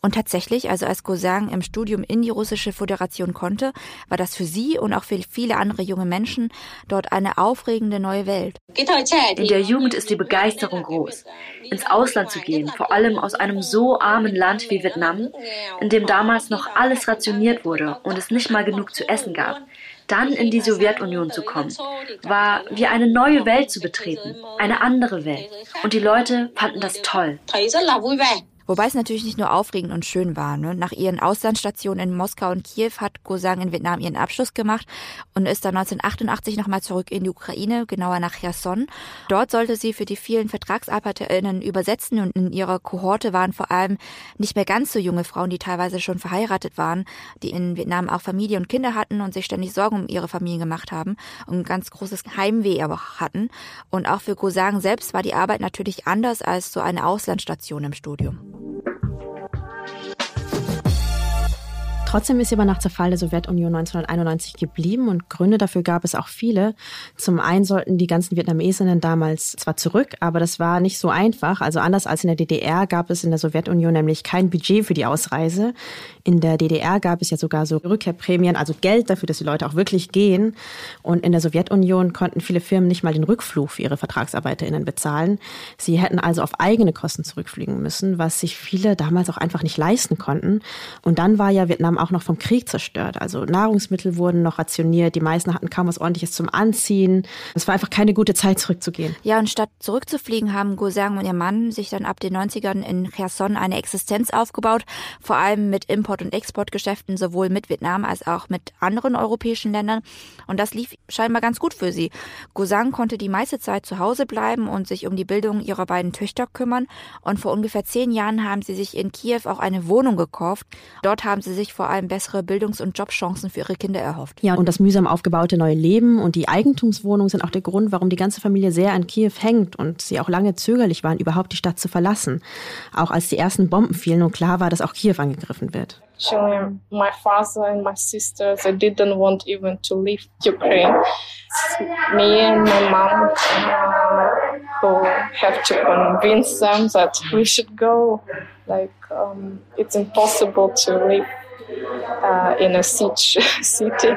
Und 0.00 0.14
tatsächlich, 0.14 0.70
also 0.70 0.86
als 0.86 1.02
Gosang 1.02 1.48
im 1.50 1.62
Studium 1.62 2.04
in 2.04 2.22
die 2.22 2.30
russische 2.30 2.72
Föderation 2.72 3.34
konnte, 3.34 3.72
war 4.08 4.16
das 4.16 4.36
für 4.36 4.44
sie 4.44 4.78
und 4.78 4.92
auch 4.92 5.04
für 5.04 5.18
viele 5.28 5.56
andere 5.56 5.82
junge 5.82 6.04
Menschen 6.04 6.50
dort 6.88 7.12
eine 7.12 7.38
aufregende 7.38 8.00
neue 8.00 8.26
Welt. 8.26 8.58
In 8.76 9.48
der 9.48 9.60
Jugend 9.60 9.94
ist 9.94 10.10
die 10.10 10.16
Begeisterung 10.16 10.82
groß. 10.82 11.24
Ins 11.70 11.86
Ausland 11.86 12.30
zu 12.30 12.40
gehen, 12.40 12.68
vor 12.68 12.92
allem 12.92 13.18
aus 13.18 13.34
einem 13.34 13.62
so 13.62 14.00
armen 14.00 14.34
Land 14.34 14.70
wie 14.70 14.82
Vietnam, 14.82 15.28
in 15.80 15.88
dem 15.88 16.06
damals 16.06 16.50
noch 16.50 16.74
alles 16.74 17.08
rationiert 17.08 17.64
wurde 17.64 17.98
und 18.02 18.18
es 18.18 18.30
nicht 18.30 18.50
mal 18.50 18.64
genug 18.64 18.94
zu 18.94 19.08
essen 19.08 19.34
gab 19.34 19.62
dann 20.06 20.32
in 20.32 20.50
die 20.50 20.60
Sowjetunion 20.60 21.30
zu 21.30 21.42
kommen, 21.42 21.74
war 22.22 22.62
wie 22.70 22.86
eine 22.86 23.06
neue 23.06 23.46
Welt 23.46 23.70
zu 23.70 23.80
betreten, 23.80 24.36
eine 24.58 24.80
andere 24.80 25.24
Welt. 25.24 25.48
Und 25.82 25.92
die 25.92 25.98
Leute 25.98 26.50
fanden 26.54 26.80
das 26.80 27.02
toll. 27.02 27.38
Wobei 28.66 28.86
es 28.86 28.94
natürlich 28.94 29.24
nicht 29.24 29.36
nur 29.36 29.52
aufregend 29.52 29.92
und 29.92 30.06
schön 30.06 30.36
war. 30.36 30.56
Ne? 30.56 30.74
Nach 30.74 30.92
ihren 30.92 31.20
Auslandsstationen 31.20 32.08
in 32.08 32.16
Moskau 32.16 32.50
und 32.50 32.64
Kiew 32.64 32.92
hat 32.98 33.22
Gosang 33.22 33.60
in 33.60 33.72
Vietnam 33.72 34.00
ihren 34.00 34.16
Abschluss 34.16 34.54
gemacht 34.54 34.86
und 35.34 35.46
ist 35.46 35.64
dann 35.64 35.76
1988 35.76 36.56
nochmal 36.56 36.82
zurück 36.82 37.10
in 37.10 37.24
die 37.24 37.30
Ukraine, 37.30 37.84
genauer 37.86 38.20
nach 38.20 38.34
Cherson. 38.34 38.86
Dort 39.28 39.50
sollte 39.50 39.76
sie 39.76 39.92
für 39.92 40.06
die 40.06 40.16
vielen 40.16 40.48
VertragsarbeiterInnen 40.48 41.60
übersetzen 41.60 42.20
und 42.20 42.30
in 42.36 42.52
ihrer 42.52 42.78
Kohorte 42.78 43.32
waren 43.32 43.52
vor 43.52 43.70
allem 43.70 43.98
nicht 44.38 44.56
mehr 44.56 44.64
ganz 44.64 44.92
so 44.92 44.98
junge 44.98 45.24
Frauen, 45.24 45.50
die 45.50 45.58
teilweise 45.58 46.00
schon 46.00 46.18
verheiratet 46.18 46.78
waren, 46.78 47.04
die 47.42 47.50
in 47.50 47.76
Vietnam 47.76 48.08
auch 48.08 48.22
Familie 48.22 48.56
und 48.56 48.68
Kinder 48.68 48.94
hatten 48.94 49.20
und 49.20 49.34
sich 49.34 49.44
ständig 49.44 49.74
Sorgen 49.74 49.96
um 49.96 50.08
ihre 50.08 50.28
Familien 50.28 50.60
gemacht 50.60 50.90
haben 50.90 51.16
und 51.46 51.58
ein 51.58 51.64
ganz 51.64 51.90
großes 51.90 52.22
Heimweh 52.36 52.82
aber 52.82 53.20
hatten. 53.20 53.50
Und 53.90 54.06
auch 54.06 54.22
für 54.22 54.36
Gosang 54.36 54.80
selbst 54.80 55.12
war 55.12 55.22
die 55.22 55.34
Arbeit 55.34 55.60
natürlich 55.60 56.06
anders 56.06 56.40
als 56.40 56.72
so 56.72 56.80
eine 56.80 57.06
Auslandsstation 57.06 57.84
im 57.84 57.92
Studium. 57.92 58.53
Trotzdem 62.14 62.38
ist 62.38 62.50
sie 62.50 62.54
aber 62.54 62.64
nach 62.64 62.78
Zerfall 62.78 63.10
der 63.10 63.18
Sowjetunion 63.18 63.74
1991 63.74 64.52
geblieben 64.52 65.08
und 65.08 65.28
Gründe 65.28 65.58
dafür 65.58 65.82
gab 65.82 66.04
es 66.04 66.14
auch 66.14 66.28
viele. 66.28 66.76
Zum 67.16 67.40
einen 67.40 67.64
sollten 67.64 67.98
die 67.98 68.06
ganzen 68.06 68.36
Vietnamesinnen 68.36 69.00
damals 69.00 69.56
zwar 69.58 69.76
zurück, 69.76 70.14
aber 70.20 70.38
das 70.38 70.60
war 70.60 70.78
nicht 70.78 71.00
so 71.00 71.08
einfach. 71.08 71.60
Also 71.60 71.80
anders 71.80 72.06
als 72.06 72.22
in 72.22 72.28
der 72.28 72.36
DDR 72.36 72.86
gab 72.86 73.10
es 73.10 73.24
in 73.24 73.30
der 73.30 73.40
Sowjetunion 73.40 73.92
nämlich 73.92 74.22
kein 74.22 74.48
Budget 74.48 74.86
für 74.86 74.94
die 74.94 75.06
Ausreise. 75.06 75.74
In 76.22 76.38
der 76.38 76.56
DDR 76.56 77.00
gab 77.00 77.20
es 77.20 77.30
ja 77.30 77.36
sogar 77.36 77.66
so 77.66 77.78
Rückkehrprämien, 77.78 78.54
also 78.54 78.74
Geld 78.80 79.10
dafür, 79.10 79.26
dass 79.26 79.38
die 79.38 79.44
Leute 79.44 79.66
auch 79.66 79.74
wirklich 79.74 80.12
gehen. 80.12 80.54
Und 81.02 81.24
in 81.24 81.32
der 81.32 81.40
Sowjetunion 81.40 82.12
konnten 82.12 82.40
viele 82.40 82.60
Firmen 82.60 82.86
nicht 82.86 83.02
mal 83.02 83.12
den 83.12 83.24
Rückflug 83.24 83.72
für 83.72 83.82
ihre 83.82 83.96
VertragsarbeiterInnen 83.96 84.84
bezahlen. 84.84 85.40
Sie 85.78 85.98
hätten 85.98 86.20
also 86.20 86.42
auf 86.42 86.60
eigene 86.60 86.92
Kosten 86.92 87.24
zurückfliegen 87.24 87.82
müssen, 87.82 88.18
was 88.18 88.38
sich 88.38 88.56
viele 88.56 88.94
damals 88.94 89.28
auch 89.30 89.36
einfach 89.36 89.64
nicht 89.64 89.78
leisten 89.78 90.16
konnten. 90.16 90.60
Und 91.02 91.18
dann 91.18 91.40
war 91.40 91.50
ja 91.50 91.68
Vietnam 91.68 91.98
auch 92.04 92.10
noch 92.10 92.22
vom 92.22 92.38
Krieg 92.38 92.68
zerstört. 92.68 93.20
Also 93.20 93.44
Nahrungsmittel 93.44 94.16
wurden 94.16 94.42
noch 94.42 94.58
rationiert, 94.58 95.14
die 95.14 95.20
meisten 95.20 95.54
hatten 95.54 95.70
kaum 95.70 95.88
was 95.88 95.98
ordentliches 95.98 96.32
zum 96.32 96.48
Anziehen. 96.48 97.26
Es 97.54 97.66
war 97.66 97.74
einfach 97.74 97.90
keine 97.90 98.14
gute 98.14 98.34
Zeit 98.34 98.58
zurückzugehen. 98.58 99.16
Ja, 99.22 99.38
und 99.38 99.48
statt 99.48 99.70
zurückzufliegen, 99.78 100.52
haben 100.52 100.76
Gosang 100.76 101.18
und 101.18 101.24
ihr 101.24 101.32
Mann 101.32 101.72
sich 101.72 101.90
dann 101.90 102.04
ab 102.04 102.20
den 102.20 102.36
90ern 102.36 102.82
in 102.82 103.10
Cherson 103.10 103.56
eine 103.56 103.78
Existenz 103.78 104.30
aufgebaut, 104.30 104.84
vor 105.20 105.36
allem 105.36 105.70
mit 105.70 105.86
Import- 105.86 106.22
und 106.22 106.34
Exportgeschäften 106.34 107.16
sowohl 107.16 107.48
mit 107.48 107.68
Vietnam 107.68 108.04
als 108.04 108.26
auch 108.26 108.48
mit 108.48 108.72
anderen 108.80 109.16
europäischen 109.16 109.72
Ländern. 109.72 110.02
Und 110.46 110.60
das 110.60 110.74
lief 110.74 110.94
scheinbar 111.08 111.40
ganz 111.40 111.58
gut 111.58 111.74
für 111.74 111.92
sie. 111.92 112.10
Gosang 112.52 112.92
konnte 112.92 113.16
die 113.18 113.28
meiste 113.28 113.58
Zeit 113.58 113.86
zu 113.86 113.98
Hause 113.98 114.26
bleiben 114.26 114.68
und 114.68 114.86
sich 114.86 115.06
um 115.06 115.16
die 115.16 115.24
Bildung 115.24 115.60
ihrer 115.60 115.86
beiden 115.86 116.12
Töchter 116.12 116.46
kümmern. 116.46 116.86
Und 117.22 117.40
vor 117.40 117.52
ungefähr 117.52 117.84
zehn 117.84 118.10
Jahren 118.10 118.44
haben 118.44 118.62
sie 118.62 118.74
sich 118.74 118.96
in 118.96 119.12
Kiew 119.12 119.40
auch 119.44 119.58
eine 119.58 119.88
Wohnung 119.88 120.16
gekauft. 120.16 120.66
Dort 121.02 121.24
haben 121.24 121.40
sie 121.40 121.54
sich 121.54 121.72
vor 121.72 121.88
allem 121.88 121.93
bessere 122.02 122.42
Bildungs- 122.42 122.80
und 122.80 122.98
Jobchancen 122.98 123.50
für 123.50 123.60
ihre 123.60 123.76
Kinder 123.76 124.00
erhofft. 124.00 124.42
Ja, 124.42 124.54
und 124.54 124.68
das 124.68 124.80
mühsam 124.80 125.06
aufgebaute 125.06 125.56
neue 125.56 125.74
Leben 125.74 126.20
und 126.20 126.34
die 126.34 126.48
Eigentumswohnung 126.48 127.28
sind 127.28 127.42
auch 127.44 127.50
der 127.50 127.60
Grund, 127.60 127.92
warum 127.92 128.10
die 128.10 128.16
ganze 128.16 128.40
Familie 128.40 128.72
sehr 128.72 128.92
an 128.92 129.06
Kiew 129.06 129.32
hängt 129.38 129.76
und 129.76 130.02
sie 130.02 130.20
auch 130.20 130.28
lange 130.28 130.54
zögerlich 130.54 131.04
waren, 131.04 131.18
überhaupt 131.18 131.52
die 131.52 131.56
Stadt 131.56 131.78
zu 131.78 131.88
verlassen. 131.88 132.42
Auch 132.94 133.10
als 133.10 133.28
die 133.28 133.38
ersten 133.38 133.68
Bomben 133.68 133.94
fielen 133.94 134.22
und 134.22 134.32
klar 134.32 134.60
war, 134.60 134.70
dass 134.70 134.80
auch 134.80 134.92
Kiew 134.92 135.14
angegriffen 135.18 135.74
wird. 135.74 136.00
Actually, 136.16 136.78
my 136.90 137.10
father 137.22 137.64
and 137.64 137.82
my 137.82 137.94
sister, 137.96 138.56
they 138.56 138.72
didn't 138.72 139.16
want 139.18 139.46
even 139.48 139.78
to 139.82 139.96
leave 139.96 140.28
Ukraine. 140.46 140.94
It's 140.96 141.80
me 142.14 142.40
and 142.40 142.62
my 142.64 142.88
mom 142.88 143.30
uh, 143.30 144.28
who 144.80 145.04
have 145.34 145.62
to 145.64 145.74
convince 145.84 146.60
them 146.60 146.88
that 146.94 147.20
we 147.32 147.44
should 147.44 147.76
go. 147.76 148.22
Like, 148.66 148.94
um, 149.10 149.60
it's 149.76 149.96
impossible 149.96 150.72
to 150.84 151.04
live 151.06 151.26
uh, 152.22 152.54
in 152.58 152.76
a 152.76 152.82
siege 152.82 153.40
city. 153.62 154.16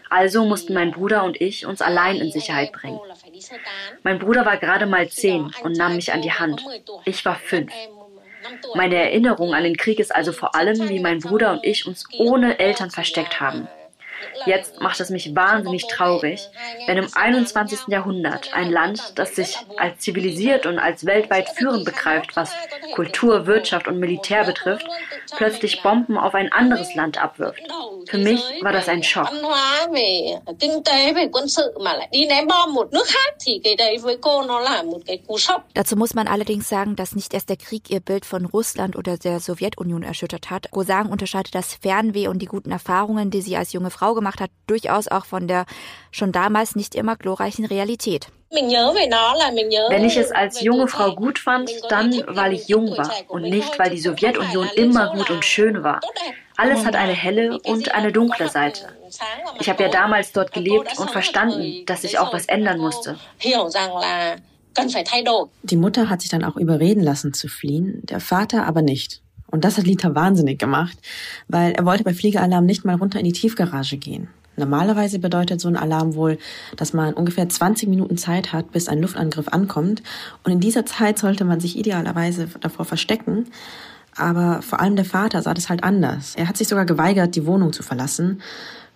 Also 0.09 0.47
mussten 0.47 0.73
mein 0.73 0.93
Bruder 0.93 1.25
und 1.25 1.39
ich 1.39 1.67
uns 1.67 1.83
allein 1.83 2.17
in 2.17 2.33
Sicherheit 2.33 2.73
bringen. 2.73 2.99
Mein 4.03 4.19
Bruder 4.19 4.47
war 4.47 4.57
gerade 4.57 4.87
mal 4.87 5.11
zehn 5.11 5.51
und 5.63 5.77
nahm 5.77 5.97
mich 5.97 6.15
an 6.15 6.23
die 6.23 6.33
Hand. 6.33 6.65
Ich 7.05 7.23
war 7.27 7.35
fünf. 7.35 7.71
Meine 8.75 8.97
Erinnerung 8.97 9.55
an 9.55 9.65
den 9.65 9.77
Krieg 9.77 9.99
ist 9.99 10.15
also 10.15 10.33
vor 10.33 10.55
allem, 10.55 10.89
wie 10.89 11.01
mein 11.01 11.21
Bruder 11.21 11.53
und 11.53 11.65
ich 11.65 11.87
uns 11.87 12.05
ohne 12.19 12.59
Eltern 12.59 12.91
versteckt 12.91 13.41
haben. 13.41 13.69
Jetzt 14.47 14.81
macht 14.81 15.01
es 15.01 15.11
mich 15.11 15.35
wahnsinnig 15.35 15.87
traurig, 15.87 16.49
wenn 16.87 16.99
im 16.99 17.09
21. 17.13 17.89
Jahrhundert 17.89 18.53
ein 18.55 18.71
Land, 18.71 19.19
das 19.19 19.37
sich 19.37 19.57
als 19.77 19.99
zivilisiert 19.99 20.67
und 20.67 20.79
als 20.79 21.07
weltweit 21.07 21.49
führend 21.51 21.85
begreift, 21.85 22.37
was 22.37 22.53
Kultur, 22.95 23.47
Wirtschaft 23.47 23.89
und 23.89 23.99
Militär 23.99 24.45
betrifft, 24.45 24.87
plötzlich 25.37 25.83
Bomben 25.83 26.17
auf 26.19 26.35
ein 26.35 26.53
anderes 26.53 26.95
Land 26.95 27.23
abwirft. 27.23 27.63
Für 28.07 28.19
mich 28.19 28.41
war 28.63 28.73
das 28.73 28.89
ein 28.89 29.03
Schock. 29.03 29.29
Dazu 35.75 35.97
muss 35.97 36.15
man 36.15 36.29
allerdings 36.29 36.69
sagen, 36.69 36.97
dass 36.97 37.15
nicht 37.15 37.35
erst 37.35 37.49
der 37.49 37.57
Krieg 37.57 37.91
ihr 37.91 38.01
Bild 38.01 38.25
von 38.25 38.45
Russland 38.47 38.97
oder 38.97 39.19
der 39.19 39.41
Sowjetunion 39.41 40.03
erschüttert 40.03 40.51
hat. 40.51 40.71
Gosang 40.71 41.11
unterscheidet 41.11 41.55
das 41.55 41.75
Fernweh 41.75 42.29
und 42.29 42.41
die 42.41 42.47
guten 42.47 42.71
Erfahrungen, 42.71 43.31
die 43.31 43.43
sie 43.43 43.57
als 43.57 43.73
junge 43.73 43.91
Frau 43.91 44.15
gemacht 44.15 44.41
hat, 44.41 44.51
durchaus 44.67 45.09
auch 45.09 45.25
von 45.25 45.49
der 45.49 45.67
schon 46.11 46.33
damals 46.33 46.77
nicht 46.77 46.95
immer 46.95 47.17
glorreichen 47.17 47.65
Realität. 47.65 48.29
Wenn 49.91 50.05
ich 50.05 50.17
es 50.17 50.31
als 50.31 50.63
junge 50.63 50.89
Frau 50.89 51.15
gut 51.15 51.39
fand, 51.39 51.71
dann 51.91 52.15
weil 52.29 52.55
ich 52.55 52.69
jung 52.69 52.97
war 52.97 53.11
und 53.29 53.43
nicht 53.43 53.79
weil 53.79 53.91
die 53.91 53.99
Sowjetunion 53.99 54.69
immer 54.75 55.13
gut 55.13 55.31
und 55.31 55.45
schön 55.45 55.83
war. 55.83 56.01
Alles 56.57 56.85
hat 56.85 56.97
eine 56.97 57.13
helle 57.13 57.59
und 57.61 57.95
eine 57.95 58.11
dunkle 58.11 58.49
Seite. 58.49 58.89
Ich 59.61 59.69
habe 59.69 59.83
ja 59.83 59.89
damals 59.91 60.33
dort 60.33 60.53
gelebt 60.53 60.99
und 60.99 61.11
verstanden, 61.11 61.85
dass 61.87 62.03
sich 62.03 62.19
auch 62.19 62.33
was 62.33 62.47
ändern 62.47 62.79
musste. 62.79 63.17
Die 65.63 65.77
Mutter 65.77 66.09
hat 66.09 66.21
sich 66.21 66.31
dann 66.31 66.45
auch 66.45 66.57
überreden 66.57 67.03
lassen 67.03 67.35
zu 67.35 67.49
fliehen, 67.49 68.01
der 68.05 68.21
Vater 68.21 68.67
aber 68.67 68.83
nicht. 68.83 69.23
Und 69.51 69.65
das 69.65 69.79
hat 69.79 69.87
Lita 69.87 70.15
wahnsinnig 70.15 70.59
gemacht, 70.59 70.97
weil 71.49 71.73
er 71.73 71.85
wollte 71.85 72.05
bei 72.05 72.13
Fliegealarm 72.13 72.67
nicht 72.67 72.85
mal 72.85 72.97
runter 72.97 73.19
in 73.19 73.25
die 73.25 73.33
Tiefgarage 73.33 73.97
gehen. 73.97 74.29
Normalerweise 74.59 75.19
bedeutet 75.19 75.61
so 75.61 75.69
ein 75.69 75.77
Alarm 75.77 76.15
wohl, 76.15 76.39
dass 76.77 76.93
man 76.93 77.15
ungefähr 77.15 77.49
20 77.49 77.89
Minuten 77.89 78.19
Zeit 78.19 78.53
hat, 78.53 78.73
bis 78.73 78.89
ein 78.89 79.01
Luftangriff 79.01 79.49
ankommt. 79.49 80.03
Und 80.45 80.53
in 80.53 80.61
dieser 80.61 80.85
Zeit 80.85 81.19
sollte 81.19 81.45
man 81.45 81.61
sich 81.61 81.79
idealerweise 81.79 82.49
davor 82.61 82.85
verstecken. 82.85 83.47
Aber 84.17 84.63
vor 84.63 84.81
allem 84.81 84.97
der 84.97 85.05
Vater 85.05 85.43
sah 85.43 85.55
das 85.55 85.69
halt 85.69 85.85
anders. 85.85 86.35
Er 86.37 86.49
hat 86.49 86.57
sich 86.57 86.69
sogar 86.69 86.85
geweigert, 86.85 87.37
die 87.37 87.47
Wohnung 87.47 87.73
zu 87.73 87.83
verlassen. 87.83 88.43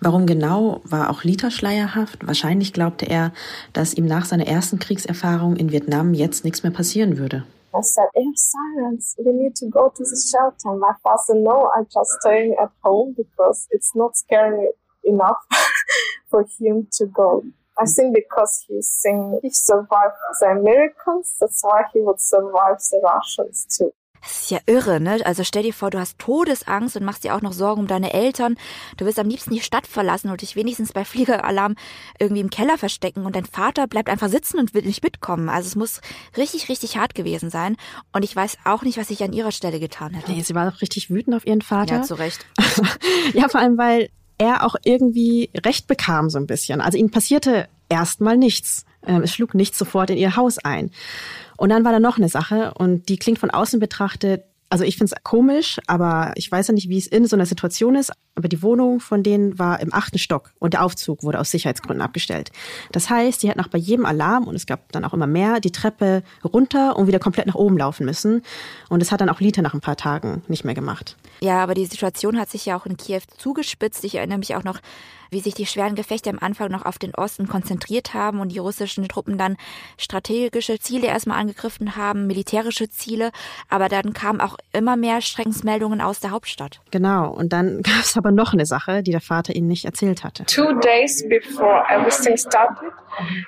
Warum 0.01 0.27
genau, 0.27 0.81
war 0.83 1.11
auch 1.11 1.23
Lita 1.23 1.53
schleierhaft. 1.53 2.27
Wahrscheinlich 2.27 2.73
glaubte 2.73 3.07
er, 3.07 3.33
dass 3.73 3.95
ihm 3.95 4.07
nach 4.07 4.25
seiner 4.25 4.49
ersten 4.49 4.81
Kriegserfahrung 4.81 5.55
in 5.55 5.71
Vietnam 5.71 6.13
jetzt 6.13 6.45
nichts 6.45 6.65
mehr 6.65 6.73
passieren 6.73 7.19
würde. 7.19 7.45
I 7.75 7.81
said, 7.81 8.09
"It's 8.15 8.53
sirens. 8.53 9.17
We 9.17 9.33
need 9.33 9.57
to 9.57 9.67
go 9.71 9.89
to 9.89 10.05
the 10.05 10.17
shelter." 10.17 10.77
My 10.77 10.93
father, 11.03 11.35
no, 11.41 11.71
I'm 11.73 11.87
just 11.89 12.11
staying 12.21 12.55
at 12.59 12.71
home 12.83 13.15
because 13.15 13.67
it's 13.71 13.95
not 13.95 14.15
scary 14.17 14.69
enough 15.05 15.39
for 16.31 16.45
him 16.59 16.89
to 16.99 17.07
go. 17.07 17.45
I 17.79 17.87
think 17.87 18.15
because 18.15 18.65
he's 18.69 18.89
saying 18.89 19.41
he 19.43 19.51
survived 19.51 20.15
the 20.41 20.47
Americans, 20.47 21.35
that's 21.41 21.63
why 21.63 21.85
he 21.93 22.01
would 22.01 22.21
survive 22.21 22.79
the 22.81 23.01
Russians 23.03 23.67
too. 23.67 23.93
Das 24.23 24.43
ist 24.43 24.51
ja 24.53 24.59
irre, 24.67 25.01
ne? 25.01 25.19
Also 25.25 25.43
stell 25.43 25.65
dir 25.65 25.75
vor, 25.75 25.91
du 25.91 25.99
hast 25.99 26.17
Todesangst 26.19 26.97
und 26.97 27.05
machst 27.05 27.25
dir 27.25 27.35
auch 27.35 27.43
noch 27.43 27.53
Sorgen 27.53 27.81
um 27.81 27.87
deine 27.89 28.13
Eltern. 28.13 28.57
Du 28.97 29.05
willst 29.05 29.19
am 29.19 29.29
liebsten 29.29 29.51
die 29.51 29.61
Stadt 29.61 29.89
verlassen 29.89 30.31
und 30.31 30.43
dich 30.43 30.55
wenigstens 30.55 30.93
bei 30.93 31.05
Fliegeralarm 31.05 31.75
irgendwie 32.21 32.41
im 32.41 32.51
Keller 32.51 32.79
verstecken 32.79 33.27
und 33.27 33.35
dein 33.35 33.47
Vater 33.47 33.89
bleibt 33.89 34.09
einfach 34.09 34.29
sitzen 34.29 34.61
und 34.61 34.75
will 34.75 34.85
nicht 34.85 35.03
mitkommen. 35.03 35.49
Also 35.49 35.67
es 35.67 35.75
muss 35.75 36.01
richtig, 36.37 36.69
richtig 36.69 36.97
hart 36.99 37.17
gewesen 37.17 37.51
sein. 37.51 37.77
Und 38.13 38.23
ich 38.23 38.35
weiß 38.37 38.59
auch 38.65 38.83
nicht, 38.83 38.97
was 38.97 39.11
ich 39.11 39.25
an 39.25 39.33
ihrer 39.33 39.51
Stelle 39.51 39.81
getan 39.81 40.15
hätte. 40.15 40.31
Nee, 40.31 40.43
sie 40.43 40.55
war 40.55 40.71
doch 40.71 40.81
richtig 40.83 41.11
wütend 41.11 41.35
auf 41.35 41.45
ihren 41.45 41.63
Vater. 41.63 41.97
Ja, 41.97 42.03
zu 42.03 42.15
Recht. 42.15 42.47
ja, 43.33 43.49
vor 43.49 43.61
allem, 43.61 43.77
weil 43.77 44.09
er 44.43 44.67
auch 44.67 44.75
irgendwie 44.83 45.51
Recht 45.65 45.87
bekam 45.87 46.29
so 46.29 46.39
ein 46.39 46.49
bisschen. 46.49 46.81
Also 46.81 46.99
ihm 46.99 47.11
passierte 47.11 47.69
erstmal 47.89 48.37
nichts. 48.37 48.85
Ähm, 49.07 49.23
es 49.23 49.33
schlug 49.33 49.55
nicht 49.55 49.77
sofort 49.77 50.11
in 50.11 50.17
ihr 50.17 50.35
Haus 50.35 50.59
ein. 50.59 50.91
Und 51.57 51.69
dann 51.69 51.85
war 51.85 51.93
da 51.93 52.01
noch 52.01 52.19
eine 52.19 52.29
Sache 52.29 52.75
und 52.75 53.09
die 53.09 53.19
klingt 53.19 53.39
von 53.39 53.51
außen 53.51 53.79
betrachtet 53.79 54.45
also 54.73 54.85
ich 54.85 54.97
finde 54.97 55.13
es 55.15 55.23
komisch, 55.23 55.79
aber 55.87 56.33
ich 56.35 56.51
weiß 56.51 56.69
ja 56.69 56.75
nicht, 56.75 56.89
wie 56.89 56.97
es 56.97 57.07
in 57.07 57.27
so 57.27 57.37
einer 57.37 57.45
Situation 57.45 57.95
ist. 57.95 58.11
Aber 58.35 58.49
die 58.49 58.63
Wohnung 58.63 59.01
von 59.01 59.23
denen 59.23 59.59
war 59.59 59.81
im 59.81 59.93
achten 59.93 60.17
Stock 60.17 60.55
und 60.59 60.73
der 60.73 60.83
Aufzug 60.83 61.23
wurde 61.23 61.39
aus 61.39 61.51
Sicherheitsgründen 61.51 62.01
abgestellt. 62.01 62.51
Das 62.91 63.11
heißt, 63.11 63.43
die 63.43 63.51
hätten 63.51 63.61
auch 63.61 63.69
bei 63.69 63.77
jedem 63.77 64.07
Alarm, 64.07 64.45
und 64.45 64.55
es 64.55 64.65
gab 64.65 64.91
dann 64.93 65.05
auch 65.05 65.13
immer 65.13 65.27
mehr, 65.27 65.61
die 65.61 65.73
Treppe 65.73 66.23
runter 66.43 66.97
und 66.97 67.07
wieder 67.07 67.19
komplett 67.19 67.47
nach 67.47 67.55
oben 67.55 67.77
laufen 67.77 68.07
müssen. 68.07 68.41
Und 68.89 69.01
das 69.01 69.13
hat 69.13 69.21
dann 69.21 69.29
auch 69.29 69.41
Lita 69.41 69.61
nach 69.61 69.75
ein 69.75 69.83
paar 69.83 69.97
Tagen 69.97 70.43
nicht 70.49 70.65
mehr 70.65 70.75
gemacht. 70.75 71.19
Ja, 71.43 71.63
aber 71.63 71.75
die 71.75 71.85
Situation 71.85 72.39
hat 72.39 72.49
sich 72.49 72.65
ja 72.65 72.75
auch 72.75 72.87
in 72.87 72.97
Kiew 72.97 73.21
zugespitzt. 73.37 74.03
Ich 74.05 74.15
erinnere 74.15 74.39
mich 74.39 74.57
auch 74.57 74.65
noch 74.65 74.81
wie 75.33 75.41
sich 75.41 75.55
die 75.55 75.67
schweren 75.67 75.95
Gefechte 75.95 76.31
am 76.31 76.39
Anfang 76.41 76.71
noch 76.71 76.85
auf 76.85 76.99
den 76.99 77.15
Osten 77.15 77.49
konzentriert 77.49 78.13
haben 78.15 78.41
und 78.41 78.51
die 78.51 78.59
russischen 78.59 79.09
Truppen 79.09 79.39
dann 79.39 79.57
strategische 79.99 80.79
Ziele 80.79 81.07
erstmal 81.07 81.41
angegriffen 81.41 81.97
haben, 81.97 82.27
militärische 82.27 82.91
Ziele, 82.91 83.33
aber 83.69 83.89
dann 83.89 84.13
kamen 84.13 84.41
auch 84.41 84.57
immer 84.73 84.97
mehr 84.97 85.23
Schreckensmeldungen 85.23 86.01
aus 86.01 86.21
der 86.21 86.31
Hauptstadt. 86.31 86.81
Genau, 86.91 87.31
und 87.31 87.53
dann 87.53 87.83
gab 87.83 88.03
es 88.03 88.17
aber 88.17 88.31
noch 88.31 88.53
eine 88.53 88.67
Sache, 88.67 89.03
die 89.03 89.11
der 89.11 89.21
Vater 89.21 89.55
ihnen 89.57 89.69
nicht 89.69 89.87
erzählt 89.87 90.23
hatte. 90.23 90.45
Two 90.45 90.75
days 90.81 91.27
before 91.29 91.83
everything 91.89 92.37
started, 92.37 92.93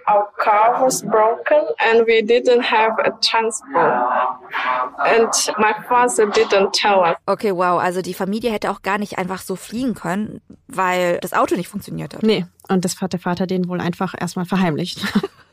our 0.08 0.28
car 0.38 0.82
was 0.82 1.02
broken 1.02 1.64
and 1.78 2.06
we 2.06 2.22
didn't 2.22 2.62
have 2.62 2.98
a 3.04 3.10
transport. 3.20 4.38
And 4.98 5.28
my 5.58 5.74
father 5.86 6.26
didn't 6.30 6.72
tell 6.72 7.00
us. 7.00 7.16
Okay, 7.26 7.52
wow, 7.52 7.78
also 7.78 8.00
die 8.00 8.14
Familie 8.14 8.50
hätte 8.50 8.70
auch 8.70 8.82
gar 8.82 8.98
nicht 8.98 9.18
einfach 9.18 9.40
so 9.40 9.56
fliehen 9.56 9.94
können, 9.94 10.40
weil 10.66 11.18
das 11.20 11.34
Auto 11.34 11.56
nicht 11.56 11.68
funktioniert 11.74 12.14
hat. 12.14 12.22
Nee, 12.22 12.46
und 12.68 12.84
das 12.84 13.00
hat 13.00 13.12
der 13.12 13.20
Vater 13.20 13.48
den 13.48 13.68
wohl 13.68 13.80
einfach 13.80 14.14
erstmal 14.18 14.44
verheimlicht. 14.44 15.00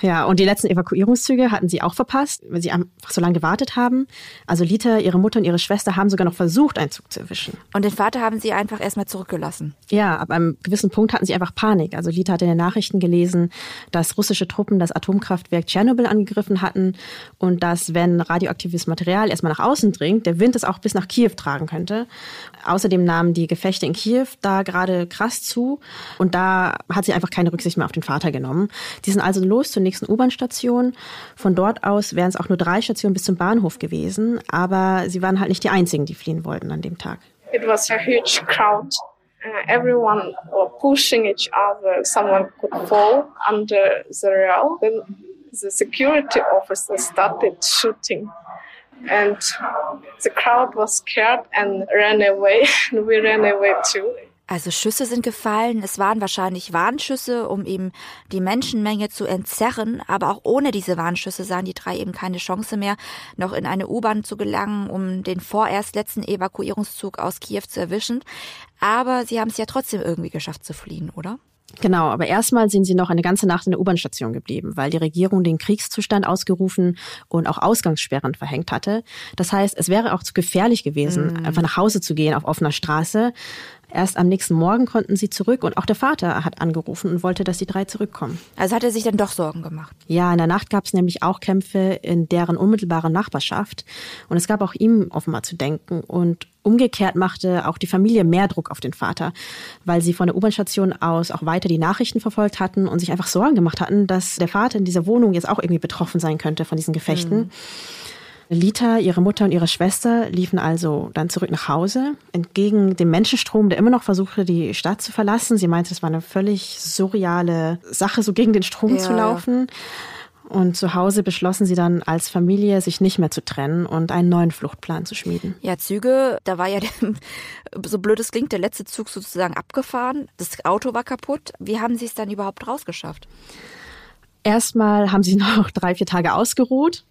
Ja, 0.00 0.24
und 0.24 0.38
die 0.40 0.44
letzten 0.44 0.68
Evakuierungszüge 0.68 1.50
hatten 1.50 1.68
sie 1.68 1.82
auch 1.82 1.94
verpasst, 1.94 2.42
weil 2.48 2.62
sie 2.62 2.70
einfach 2.70 3.10
so 3.10 3.20
lange 3.20 3.34
gewartet 3.34 3.76
haben. 3.76 4.06
Also 4.46 4.64
Lita, 4.64 4.98
ihre 4.98 5.18
Mutter 5.18 5.38
und 5.38 5.44
ihre 5.44 5.58
Schwester 5.58 5.96
haben 5.96 6.08
sogar 6.10 6.24
noch 6.24 6.34
versucht, 6.34 6.78
einen 6.78 6.90
Zug 6.90 7.10
zu 7.12 7.20
erwischen. 7.20 7.56
Und 7.74 7.84
den 7.84 7.90
Vater 7.90 8.20
haben 8.20 8.40
sie 8.40 8.52
einfach 8.52 8.80
erstmal 8.80 9.06
zurückgelassen. 9.06 9.74
Ja, 9.90 10.16
ab 10.16 10.30
einem 10.30 10.56
gewissen 10.62 10.90
Punkt 10.90 11.12
hatten 11.12 11.26
sie 11.26 11.34
einfach 11.34 11.54
Panik. 11.54 11.94
Also 11.96 12.10
Lita 12.10 12.34
hat 12.34 12.42
in 12.42 12.48
den 12.48 12.56
Nachrichten 12.56 13.00
gelesen, 13.00 13.50
dass 13.90 14.16
russische 14.16 14.46
Truppen 14.46 14.78
das 14.78 14.92
Atomkraftwerk 14.92 15.66
Tschernobyl 15.66 16.06
angegriffen 16.06 16.62
hatten 16.62 16.94
und 17.38 17.62
dass, 17.62 17.94
wenn 17.94 18.20
radioaktives 18.20 18.86
Material 18.86 19.30
erstmal 19.30 19.52
nach 19.52 19.60
außen 19.60 19.92
dringt, 19.92 20.26
der 20.26 20.38
Wind 20.38 20.56
es 20.56 20.64
auch 20.64 20.78
bis 20.78 20.94
nach 20.94 21.08
Kiew 21.08 21.30
tragen 21.36 21.66
könnte. 21.66 22.06
Außerdem 22.64 23.02
nahmen 23.04 23.34
die 23.34 23.46
Gefechte 23.46 23.86
in 23.86 23.92
Kiew 23.92 24.26
da 24.40 24.62
gerade 24.62 25.06
krass 25.06 25.42
zu 25.42 25.80
und 26.18 26.34
da 26.34 26.76
hat 26.92 27.04
sie 27.04 27.12
einfach 27.12 27.30
keine 27.30 27.52
Rücksicht 27.52 27.76
mehr 27.76 27.86
auf 27.86 27.92
den 27.92 28.02
Vater 28.02 28.30
genommen. 28.30 28.68
Die 29.04 29.10
sind 29.10 29.20
also 29.20 29.44
los 29.44 29.72
zur 29.78 29.82
nächsten 29.84 30.10
U-Bahn-Station. 30.10 30.94
Von 31.36 31.54
dort 31.54 31.84
aus 31.84 32.16
wären 32.16 32.28
es 32.28 32.36
auch 32.36 32.48
nur 32.48 32.58
drei 32.58 32.82
Stationen 32.82 33.14
bis 33.14 33.24
zum 33.24 33.36
Bahnhof 33.36 33.78
gewesen, 33.78 34.40
aber 34.50 35.04
sie 35.08 35.22
waren 35.22 35.38
halt 35.38 35.48
nicht 35.48 35.62
die 35.62 35.70
einzigen, 35.70 36.04
die 36.04 36.14
fliehen 36.14 36.44
wollten 36.44 36.72
an 36.72 36.82
dem 36.82 36.98
Tag. 36.98 37.18
It 37.52 37.66
was 37.66 37.90
a 37.90 37.96
huge 37.96 38.42
crowd. 38.46 38.92
Uh, 39.44 39.72
everyone 39.72 40.34
were 40.50 40.68
pushing 40.80 41.26
each 41.26 41.48
other. 41.52 42.04
Someone 42.04 42.48
could 42.60 42.74
fall 42.88 43.28
under 43.48 44.04
the 44.10 44.28
rail. 44.28 44.78
Then 44.80 45.00
the 45.52 45.70
security 45.70 46.40
officer 46.40 46.98
started 46.98 47.62
shooting. 47.64 48.28
And 49.08 49.36
the 50.24 50.30
crowd 50.30 50.74
was 50.74 50.96
scared 50.96 51.44
and 51.54 51.86
ran 51.94 52.20
away. 52.20 52.66
And 52.90 53.06
we 53.06 53.18
ran 53.20 53.44
away 53.44 53.74
too. 53.84 54.12
Also 54.48 54.70
Schüsse 54.70 55.04
sind 55.04 55.22
gefallen. 55.22 55.82
Es 55.84 55.98
waren 55.98 56.22
wahrscheinlich 56.22 56.72
Warnschüsse, 56.72 57.50
um 57.50 57.66
eben 57.66 57.92
die 58.32 58.40
Menschenmenge 58.40 59.10
zu 59.10 59.26
entzerren. 59.26 60.02
Aber 60.06 60.30
auch 60.30 60.40
ohne 60.42 60.70
diese 60.70 60.96
Warnschüsse 60.96 61.44
sahen 61.44 61.66
die 61.66 61.74
drei 61.74 61.98
eben 61.98 62.12
keine 62.12 62.38
Chance 62.38 62.78
mehr, 62.78 62.96
noch 63.36 63.52
in 63.52 63.66
eine 63.66 63.88
U-Bahn 63.88 64.24
zu 64.24 64.38
gelangen, 64.38 64.88
um 64.88 65.22
den 65.22 65.40
vorerst 65.40 65.94
letzten 65.94 66.22
Evakuierungszug 66.22 67.18
aus 67.18 67.40
Kiew 67.40 67.60
zu 67.68 67.78
erwischen. 67.78 68.24
Aber 68.80 69.26
sie 69.26 69.38
haben 69.38 69.50
es 69.50 69.58
ja 69.58 69.66
trotzdem 69.66 70.00
irgendwie 70.00 70.30
geschafft 70.30 70.64
zu 70.64 70.72
fliehen, 70.72 71.10
oder? 71.14 71.38
Genau, 71.80 72.06
aber 72.06 72.26
erstmal 72.26 72.70
sind 72.70 72.86
sie 72.86 72.94
noch 72.94 73.10
eine 73.10 73.20
ganze 73.20 73.46
Nacht 73.46 73.66
in 73.66 73.72
der 73.72 73.80
U-Bahn-Station 73.80 74.32
geblieben, 74.32 74.76
weil 74.76 74.90
die 74.90 74.96
Regierung 74.96 75.44
den 75.44 75.58
Kriegszustand 75.58 76.26
ausgerufen 76.26 76.96
und 77.28 77.46
auch 77.46 77.58
Ausgangssperren 77.58 78.34
verhängt 78.34 78.72
hatte. 78.72 79.04
Das 79.36 79.52
heißt, 79.52 79.76
es 79.76 79.88
wäre 79.88 80.14
auch 80.14 80.22
zu 80.22 80.32
gefährlich 80.32 80.82
gewesen, 80.82 81.34
mm. 81.34 81.46
einfach 81.46 81.62
nach 81.62 81.76
Hause 81.76 82.00
zu 82.00 82.14
gehen 82.14 82.34
auf 82.34 82.46
offener 82.46 82.72
Straße. 82.72 83.32
Erst 83.92 84.18
am 84.18 84.28
nächsten 84.28 84.54
Morgen 84.54 84.84
konnten 84.84 85.16
sie 85.16 85.30
zurück 85.30 85.64
und 85.64 85.76
auch 85.78 85.86
der 85.86 85.96
Vater 85.96 86.44
hat 86.44 86.60
angerufen 86.60 87.10
und 87.10 87.22
wollte, 87.22 87.42
dass 87.42 87.58
die 87.58 87.66
drei 87.66 87.86
zurückkommen. 87.86 88.38
Also 88.56 88.76
hat 88.76 88.84
er 88.84 88.90
sich 88.90 89.04
dann 89.04 89.16
doch 89.16 89.30
Sorgen 89.30 89.62
gemacht? 89.62 89.96
Ja, 90.06 90.30
in 90.30 90.38
der 90.38 90.46
Nacht 90.46 90.68
gab 90.68 90.84
es 90.84 90.92
nämlich 90.92 91.22
auch 91.22 91.40
Kämpfe 91.40 91.98
in 92.02 92.28
deren 92.28 92.56
unmittelbaren 92.56 93.12
Nachbarschaft 93.12 93.84
und 94.28 94.36
es 94.36 94.46
gab 94.46 94.60
auch 94.60 94.74
ihm 94.74 95.06
offenbar 95.10 95.42
zu 95.42 95.56
denken 95.56 96.00
und 96.00 96.46
umgekehrt 96.62 97.16
machte 97.16 97.66
auch 97.66 97.78
die 97.78 97.86
Familie 97.86 98.24
mehr 98.24 98.46
Druck 98.46 98.70
auf 98.70 98.80
den 98.80 98.92
Vater, 98.92 99.32
weil 99.86 100.02
sie 100.02 100.12
von 100.12 100.26
der 100.26 100.36
U-Bahn-Station 100.36 100.92
aus 100.92 101.30
auch 101.30 101.44
weiter 101.46 101.68
die 101.68 101.78
Nachrichten 101.78 102.20
verfolgt 102.20 102.60
hatten 102.60 102.86
und 102.86 102.98
sich 102.98 103.10
einfach 103.10 103.26
Sorgen 103.26 103.54
gemacht 103.54 103.80
hatten, 103.80 104.06
dass 104.06 104.36
der 104.36 104.48
Vater 104.48 104.78
in 104.78 104.84
dieser 104.84 105.06
Wohnung 105.06 105.32
jetzt 105.32 105.48
auch 105.48 105.58
irgendwie 105.58 105.78
betroffen 105.78 106.20
sein 106.20 106.36
könnte 106.36 106.66
von 106.66 106.76
diesen 106.76 106.92
Gefechten. 106.92 107.38
Mhm. 107.38 107.50
Lita, 108.50 108.98
ihre 108.98 109.20
Mutter 109.20 109.44
und 109.44 109.52
ihre 109.52 109.68
Schwester 109.68 110.30
liefen 110.30 110.58
also 110.58 111.10
dann 111.12 111.28
zurück 111.28 111.50
nach 111.50 111.68
Hause, 111.68 112.14
entgegen 112.32 112.96
dem 112.96 113.10
Menschenstrom, 113.10 113.68
der 113.68 113.78
immer 113.78 113.90
noch 113.90 114.02
versuchte, 114.02 114.44
die 114.44 114.72
Stadt 114.72 115.02
zu 115.02 115.12
verlassen. 115.12 115.58
Sie 115.58 115.68
meinte, 115.68 115.92
es 115.92 116.02
war 116.02 116.08
eine 116.08 116.22
völlig 116.22 116.80
surreale 116.80 117.78
Sache, 117.90 118.22
so 118.22 118.32
gegen 118.32 118.54
den 118.54 118.62
Strom 118.62 118.96
ja. 118.96 118.98
zu 118.98 119.12
laufen. 119.12 119.66
Und 120.48 120.78
zu 120.78 120.94
Hause 120.94 121.22
beschlossen 121.22 121.66
sie 121.66 121.74
dann 121.74 122.02
als 122.02 122.30
Familie, 122.30 122.80
sich 122.80 123.02
nicht 123.02 123.18
mehr 123.18 123.30
zu 123.30 123.44
trennen 123.44 123.84
und 123.84 124.10
einen 124.10 124.30
neuen 124.30 124.50
Fluchtplan 124.50 125.04
zu 125.04 125.14
schmieden. 125.14 125.54
Ja, 125.60 125.76
Züge, 125.76 126.38
da 126.44 126.56
war 126.56 126.68
ja, 126.68 126.80
der, 126.80 126.88
so 127.84 127.98
blöd 127.98 128.18
es 128.18 128.30
klingt, 128.30 128.52
der 128.52 128.58
letzte 128.58 128.84
Zug 128.84 129.10
sozusagen 129.10 129.54
abgefahren. 129.54 130.28
Das 130.38 130.64
Auto 130.64 130.94
war 130.94 131.04
kaputt. 131.04 131.52
Wie 131.58 131.80
haben 131.80 131.98
sie 131.98 132.06
es 132.06 132.14
dann 132.14 132.30
überhaupt 132.30 132.66
rausgeschafft? 132.66 133.28
Erstmal 134.42 135.12
haben 135.12 135.22
sie 135.22 135.36
noch 135.56 135.70
drei, 135.70 135.94
vier 135.94 136.06
Tage 136.06 136.32
ausgeruht. 136.32 137.04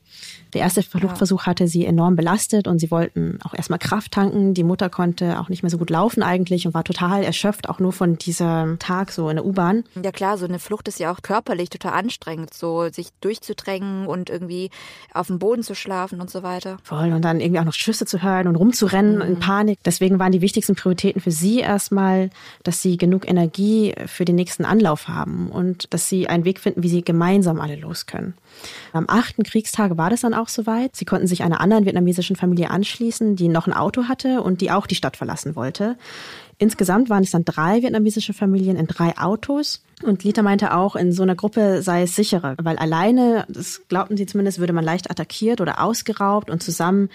Der 0.54 0.62
erste 0.62 0.82
Fluchtversuch 0.82 1.46
hatte 1.46 1.68
sie 1.68 1.86
enorm 1.86 2.16
belastet 2.16 2.68
und 2.68 2.80
sie 2.80 2.90
wollten 2.90 3.40
auch 3.44 3.54
erstmal 3.54 3.80
Kraft 3.80 4.14
tanken. 4.14 4.54
Die 4.54 4.64
Mutter 4.64 4.90
konnte 4.90 5.40
auch 5.40 5.50
nicht 5.50 5.62
mehr 5.62 5.70
so 5.70 5.78
gut 5.78 5.90
laufen 5.90 6.24
eigentlich 6.24 6.66
und 6.66 6.74
war 6.74 6.84
total 6.84 7.24
erschöpft, 7.24 7.68
auch 7.70 7.80
nur 7.80 7.92
von 7.92 8.18
diesem 8.18 8.80
Tag 8.80 9.12
so 9.12 9.30
in 9.30 9.36
der 9.36 9.46
U-Bahn. 9.46 9.84
Ja 10.02 10.12
klar, 10.12 10.38
so 10.38 10.46
eine 10.46 10.60
Flucht 10.60 10.88
ist 10.88 11.00
ja 11.00 11.12
auch 11.12 11.22
körperlich 11.22 11.70
total 11.70 11.94
anstrengend, 11.94 12.54
so 12.54 12.90
sich 12.90 13.10
durchzudrängen 13.22 14.08
und 14.08 14.30
irgendwie 14.30 14.70
auf 15.14 15.28
dem 15.28 15.40
Boden 15.40 15.64
zu 15.64 15.76
schlafen 15.76 16.22
und 16.22 16.30
so 16.30 16.44
weiter. 16.44 16.78
Voll 16.84 17.12
und 17.12 17.24
dann 17.24 17.40
irgendwie 17.42 17.60
auch 17.60 17.66
noch 17.66 17.74
Schüsse 17.74 18.06
zu 18.06 18.24
hören 18.24 18.48
und 18.48 18.56
rumzurennen 18.56 19.16
mhm. 19.16 19.22
in 19.22 19.40
Panik. 19.40 19.80
Deswegen 19.84 20.18
waren 20.18 20.32
die 20.32 20.42
wichtigsten 20.42 20.76
Prioritäten 20.76 21.22
für 21.22 21.32
sie 21.32 21.60
erstmal, 21.60 22.30
dass 22.64 22.82
sie 22.82 22.98
genug 22.98 23.28
Energie 23.28 23.94
für 24.06 24.26
den 24.26 24.36
nächsten 24.36 24.66
Anlauf 24.66 25.08
haben 25.08 25.50
und 25.52 25.94
dass 25.94 26.08
sie 26.08 26.28
einen 26.28 26.46
Weg 26.46 26.60
finden, 26.60 26.84
wie 26.84 26.90
sie 26.90 27.04
gemeinsam 27.04 27.60
alle 27.60 27.76
los 27.76 28.06
können. 28.06 28.34
Am 28.94 29.06
achten 29.08 29.44
Kriegstag 29.44 29.97
war 29.98 30.10
das 30.10 30.22
dann 30.22 30.34
auch 30.34 30.48
soweit. 30.48 30.96
Sie 30.96 31.06
konnten 31.06 31.28
sich 31.28 31.44
einer 31.44 31.62
anderen 31.62 31.86
vietnamesischen 31.86 32.36
Familie 32.36 32.70
anschließen, 32.70 33.36
die 33.36 33.48
noch 33.48 33.68
ein 33.68 33.74
Auto 33.74 34.06
hatte 34.06 34.42
und 34.42 34.62
die 34.62 34.72
auch 34.72 34.88
die 34.88 34.96
Stadt 34.96 35.18
verlassen 35.18 35.56
wollte. 35.56 35.98
Insgesamt 36.60 37.10
waren 37.10 37.24
es 37.24 37.32
dann 37.32 37.46
drei 37.46 37.82
vietnamesische 37.84 38.34
Familien 38.34 38.78
in 38.78 38.88
drei 38.88 39.18
Autos. 39.18 39.84
Und 40.04 40.24
Lita 40.24 40.42
meinte 40.42 40.74
auch, 40.74 40.96
in 40.96 41.12
so 41.12 41.24
einer 41.24 41.36
Gruppe 41.36 41.82
sei 41.82 42.04
es 42.04 42.16
sicherer, 42.16 42.56
weil 42.62 42.78
alleine, 42.78 43.46
das 43.48 43.82
glaubten 43.88 44.18
sie 44.18 44.26
zumindest, 44.26 44.60
würde 44.60 44.74
man 44.74 44.84
leicht 44.84 45.12
attackiert 45.12 45.62
oder 45.62 45.82
ausgeraubt 45.84 46.50
und 46.50 46.64
zusammen 46.64 47.10